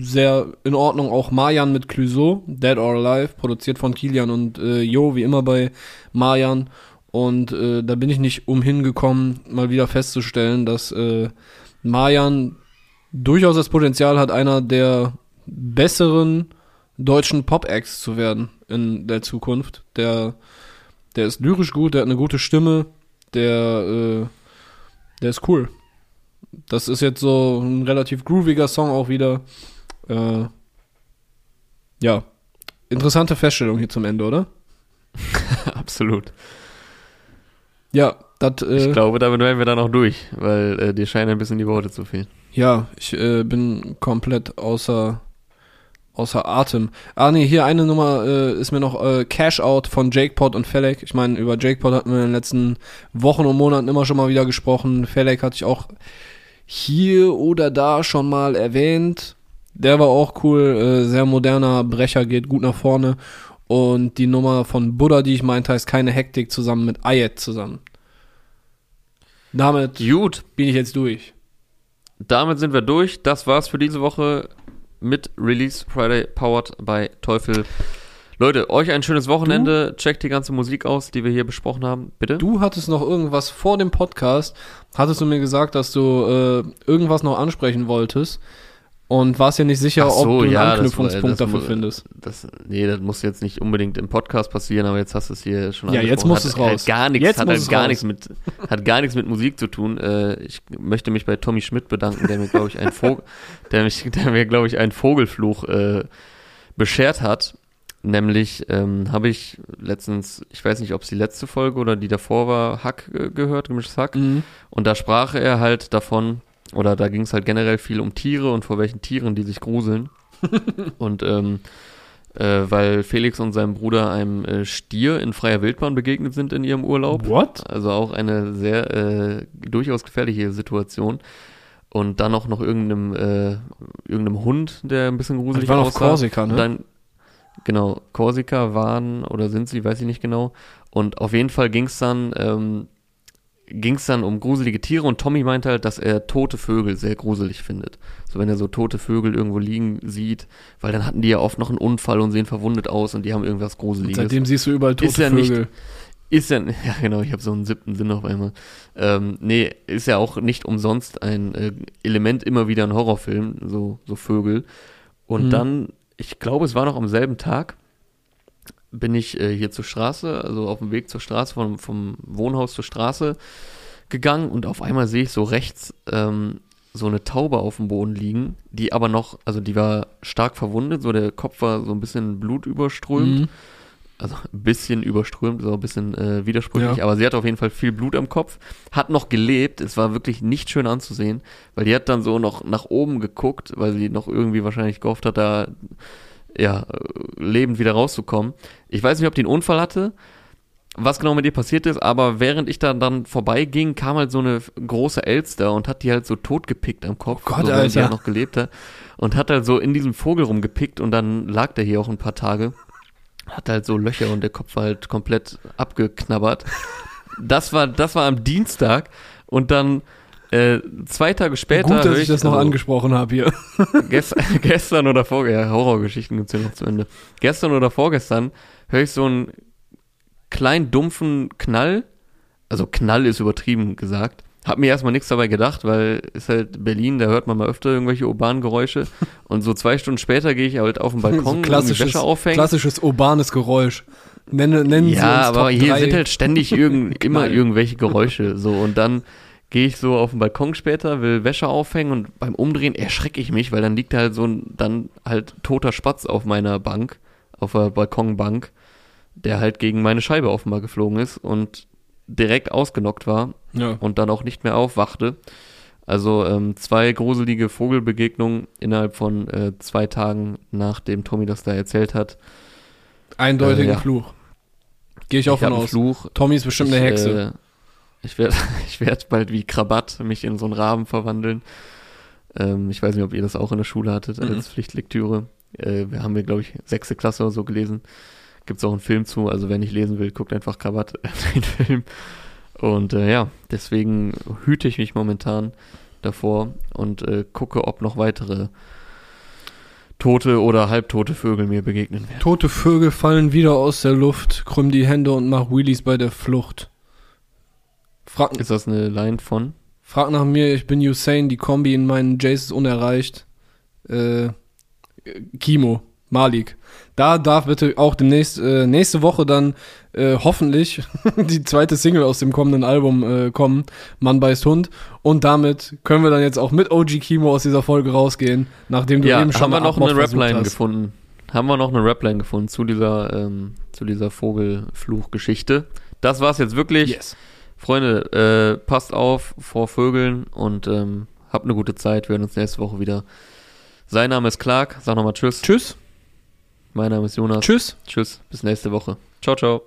[0.00, 4.80] sehr in Ordnung auch Marjan mit Clouseau, Dead or Alive, produziert von Kilian und äh,
[4.80, 5.70] Jo, wie immer bei
[6.12, 6.70] Marjan.
[7.10, 11.30] Und äh, da bin ich nicht umhin gekommen, mal wieder festzustellen, dass äh,
[11.82, 12.56] Mayan
[13.12, 15.14] durchaus das Potenzial hat, einer der
[15.46, 16.50] besseren
[16.98, 19.84] deutschen Pop-Acts zu werden in der Zukunft.
[19.96, 20.34] Der,
[21.14, 22.86] der ist lyrisch gut, der hat eine gute Stimme,
[23.32, 24.26] der, äh,
[25.22, 25.68] der ist cool.
[26.68, 29.40] Das ist jetzt so ein relativ grooviger Song auch wieder.
[30.08, 30.44] Äh,
[32.00, 32.22] ja,
[32.88, 34.46] interessante Feststellung hier zum Ende, oder?
[35.74, 36.32] Absolut.
[37.92, 38.62] Ja, das.
[38.62, 41.58] Äh, ich glaube, damit wären wir dann auch durch, weil äh, dir scheinen ein bisschen
[41.58, 42.26] die Worte zu fehlen.
[42.52, 45.20] Ja, ich äh, bin komplett außer
[46.16, 46.90] außer Atem.
[47.14, 50.66] Ah nee, hier eine Nummer äh, ist mir noch äh, Cash Out von Jakepot und
[50.66, 51.02] Felek.
[51.02, 52.76] Ich meine, über Jakepot hatten wir in den letzten
[53.12, 55.06] Wochen und Monaten immer schon mal wieder gesprochen.
[55.06, 55.88] Felek hatte ich auch
[56.66, 59.36] hier oder da schon mal erwähnt.
[59.74, 63.16] Der war auch cool, äh, sehr moderner Brecher, geht gut nach vorne.
[63.68, 67.80] Und die Nummer von Buddha, die ich meinte, heißt keine Hektik zusammen mit Ayet zusammen.
[69.52, 70.44] Damit gut.
[70.56, 71.32] bin ich jetzt durch.
[72.18, 73.22] Damit sind wir durch.
[73.22, 74.48] Das war's für diese Woche
[75.00, 77.64] mit Release Friday powered by Teufel.
[78.38, 79.88] Leute, euch ein schönes Wochenende.
[79.88, 79.96] Du?
[79.96, 82.12] Checkt die ganze Musik aus, die wir hier besprochen haben.
[82.18, 82.36] Bitte.
[82.36, 84.54] Du hattest noch irgendwas vor dem Podcast.
[84.94, 88.40] Hattest du mir gesagt, dass du äh, irgendwas noch ansprechen wolltest
[89.08, 92.04] und warst ja nicht sicher, so, ob du einen ja, Anknüpfungspunkt das, das, dafür findest.
[92.14, 95.42] Das, nee, das muss jetzt nicht unbedingt im Podcast passieren, aber jetzt hast du es
[95.42, 96.68] hier schon Ja, jetzt muss hat, es raus.
[96.68, 98.28] Halt gar nichts, jetzt hat halt gar nichts mit,
[98.68, 99.96] hat gar nichts mit Musik zu tun.
[99.96, 103.24] Äh, ich möchte mich bei Tommy Schmidt bedanken, der mir, glaube ich, einen Vogel,
[103.72, 106.04] der mich, der mir, glaube ich, einen Vogelfluch äh,
[106.76, 107.54] beschert hat.
[108.06, 112.06] Nämlich ähm, habe ich letztens, ich weiß nicht, ob es die letzte Folge oder die
[112.06, 114.14] davor war, Hack äh, gehört, gemischtes Hack.
[114.14, 114.44] Mhm.
[114.70, 116.40] Und da sprach er halt davon,
[116.72, 119.58] oder da ging es halt generell viel um Tiere und vor welchen Tieren die sich
[119.58, 120.08] gruseln.
[120.98, 121.58] und ähm,
[122.34, 126.62] äh, weil Felix und sein Bruder einem äh, Stier in freier Wildbahn begegnet sind in
[126.62, 127.26] ihrem Urlaub.
[127.26, 127.68] What?
[127.68, 131.18] Also auch eine sehr äh, durchaus gefährliche Situation.
[131.88, 133.56] Und dann auch noch irgendeinem, äh,
[134.08, 135.78] irgendeinem Hund, der ein bisschen gruselig war.
[135.78, 136.04] Waren aussah.
[136.04, 136.78] auf Korsika, ne?
[137.64, 140.52] Genau, Korsika waren oder sind sie, weiß ich nicht genau.
[140.90, 142.88] Und auf jeden Fall ging es dann ähm,
[143.68, 147.16] ging es dann um gruselige Tiere und Tommy meinte halt, dass er tote Vögel sehr
[147.16, 147.98] gruselig findet.
[148.30, 150.46] So wenn er so tote Vögel irgendwo liegen sieht,
[150.80, 153.34] weil dann hatten die ja oft noch einen Unfall und sehen verwundet aus und die
[153.34, 154.18] haben irgendwas Gruseliges.
[154.18, 155.58] Und seitdem siehst du überall tote ist ja Vögel.
[155.60, 155.68] Nicht,
[156.30, 158.52] ist ja, ja genau, ich habe so einen siebten Sinn auf einmal.
[158.94, 163.98] Ähm, nee, ist ja auch nicht umsonst ein äh, Element immer wieder in Horrorfilmen, so,
[164.06, 164.64] so Vögel.
[165.26, 165.50] Und mhm.
[165.50, 167.76] dann, ich glaube, es war noch am selben Tag,
[168.90, 172.74] bin ich äh, hier zur Straße, also auf dem Weg zur Straße, vom, vom Wohnhaus
[172.74, 173.36] zur Straße
[174.08, 176.60] gegangen und auf einmal sehe ich so rechts ähm,
[176.94, 181.02] so eine Taube auf dem Boden liegen, die aber noch, also die war stark verwundet,
[181.02, 183.40] so der Kopf war so ein bisschen blutüberströmt.
[183.40, 183.48] Mhm.
[184.18, 187.04] Also ein bisschen überströmt, so ein bisschen äh, widersprüchlich, ja.
[187.04, 188.58] aber sie hat auf jeden Fall viel Blut am Kopf,
[188.90, 191.42] hat noch gelebt, es war wirklich nicht schön anzusehen,
[191.74, 195.26] weil die hat dann so noch nach oben geguckt, weil sie noch irgendwie wahrscheinlich gehofft
[195.26, 195.68] hat, da
[196.58, 196.86] ja,
[197.36, 198.54] lebend wieder rauszukommen.
[198.88, 200.14] Ich weiß nicht, ob die einen Unfall hatte,
[200.96, 204.38] was genau mit ihr passiert ist, aber während ich da dann vorbeiging, kam halt so
[204.38, 207.90] eine große Elster und hat die halt so totgepickt am Kopf, oh Gott, so, Alter.
[207.90, 208.70] sie halt noch gelebt hat.
[209.18, 212.18] Und hat halt so in diesem Vogel rumgepickt und dann lag der hier auch ein
[212.18, 212.72] paar Tage.
[213.46, 216.64] Hat halt so Löcher und der Kopf war halt komplett abgeknabbert.
[217.40, 219.10] Das war, das war am Dienstag
[219.46, 220.02] und dann
[220.50, 221.96] äh, zwei Tage später.
[221.96, 223.52] Gut, dass ich das noch also, angesprochen habe hier.
[224.08, 227.06] Gestern, gestern oder vorgestern, ja, Horrorgeschichten gibt's ja noch zu Ende.
[227.40, 228.52] Gestern oder vorgestern
[228.88, 229.52] höre ich so einen
[230.50, 232.04] kleinen dumpfen Knall.
[232.68, 234.44] Also Knall ist übertrieben gesagt.
[234.66, 237.90] Hab mir erstmal nichts dabei gedacht, weil ist halt Berlin, da hört man mal öfter
[237.90, 239.06] irgendwelche urbanen Geräusche.
[239.44, 242.56] Und so zwei Stunden später gehe ich halt auf den Balkon, so klassisches, Wäsche aufhängen.
[242.56, 244.04] Klassisches urbanes Geräusch.
[244.50, 246.00] Nenne, nennen ja, Sie uns aber hier 3.
[246.00, 248.56] sind halt ständig irgend, immer irgendwelche Geräusche.
[248.66, 249.22] So und dann
[249.70, 253.52] gehe ich so auf den Balkon später, will Wäsche aufhängen und beim Umdrehen erschrecke ich
[253.52, 257.18] mich, weil dann liegt halt so ein dann halt toter Spatz auf meiner Bank,
[257.58, 258.72] auf der Balkonbank,
[259.34, 261.86] der halt gegen meine Scheibe offenbar geflogen ist und
[262.26, 263.96] direkt ausgenockt war ja.
[264.00, 265.36] und dann auch nicht mehr aufwachte.
[266.06, 272.14] Also ähm, zwei gruselige Vogelbegegnungen innerhalb von äh, zwei Tagen, nachdem Tommy das da erzählt
[272.14, 272.38] hat.
[273.36, 273.98] Eindeutigen äh, ja.
[273.98, 274.32] Fluch.
[275.28, 275.90] Gehe ich auch ich von aus.
[275.90, 276.28] Fluch.
[276.32, 277.54] Tommy ist bestimmt ich, eine Hexe.
[277.54, 277.58] Äh,
[278.22, 278.54] ich werde
[278.86, 281.62] ich werd bald wie Krabat mich in so einen Raben verwandeln.
[282.56, 284.72] Ähm, ich weiß nicht, ob ihr das auch in der Schule hattet als mhm.
[284.72, 285.46] Pflichtlektüre.
[285.76, 288.02] Äh, wir haben wir, glaube ich, sechste Klasse oder so gelesen.
[288.64, 289.48] Gibt es auch einen Film zu.
[289.48, 291.14] Also wer nicht lesen will, guckt einfach Krabat,
[291.54, 292.04] den Film.
[292.80, 294.32] Und äh, ja, deswegen
[294.64, 295.72] hüte ich mich momentan
[296.22, 298.68] davor und äh, gucke, ob noch weitere
[300.18, 302.40] tote oder halbtote Vögel mir begegnen werden.
[302.40, 306.30] Tote Vögel fallen wieder aus der Luft, krümm die Hände und mach Wheelies bei der
[306.30, 306.90] Flucht.
[308.26, 309.74] Frag, ist das eine Line von?
[310.02, 313.46] Frag nach mir, ich bin Usain, die Kombi in meinen Jays ist unerreicht.
[314.08, 314.50] Äh,
[315.58, 316.76] Kimo, Malik.
[317.16, 319.74] Da darf bitte auch demnächst, äh, nächste Woche dann
[320.12, 321.02] äh, hoffentlich
[321.36, 323.84] die zweite Single aus dem kommenden Album äh, kommen,
[324.20, 324.90] Mann beißt Hund.
[325.22, 329.22] Und damit können wir dann jetzt auch mit OG Kimo aus dieser Folge rausgehen, nachdem
[329.22, 331.12] du ja, eben schon haben wir noch eine Rapline gefunden.
[331.52, 335.86] Haben wir noch eine Rapline gefunden zu dieser, ähm, zu dieser Vogelfluchgeschichte.
[336.20, 337.10] Das war's jetzt wirklich.
[337.10, 337.36] Yes.
[337.78, 342.28] Freunde, äh, passt auf vor Vögeln und ähm, habt eine gute Zeit.
[342.28, 343.24] Wir hören uns nächste Woche wieder.
[344.06, 344.98] Sein Name ist Clark.
[345.02, 345.62] Sag nochmal Tschüss.
[345.62, 345.96] Tschüss.
[346.96, 347.60] Mein Name ist Jonas.
[347.60, 347.94] Tschüss.
[348.06, 348.40] Tschüss.
[348.48, 349.18] Bis nächste Woche.
[349.42, 349.82] Ciao, ciao.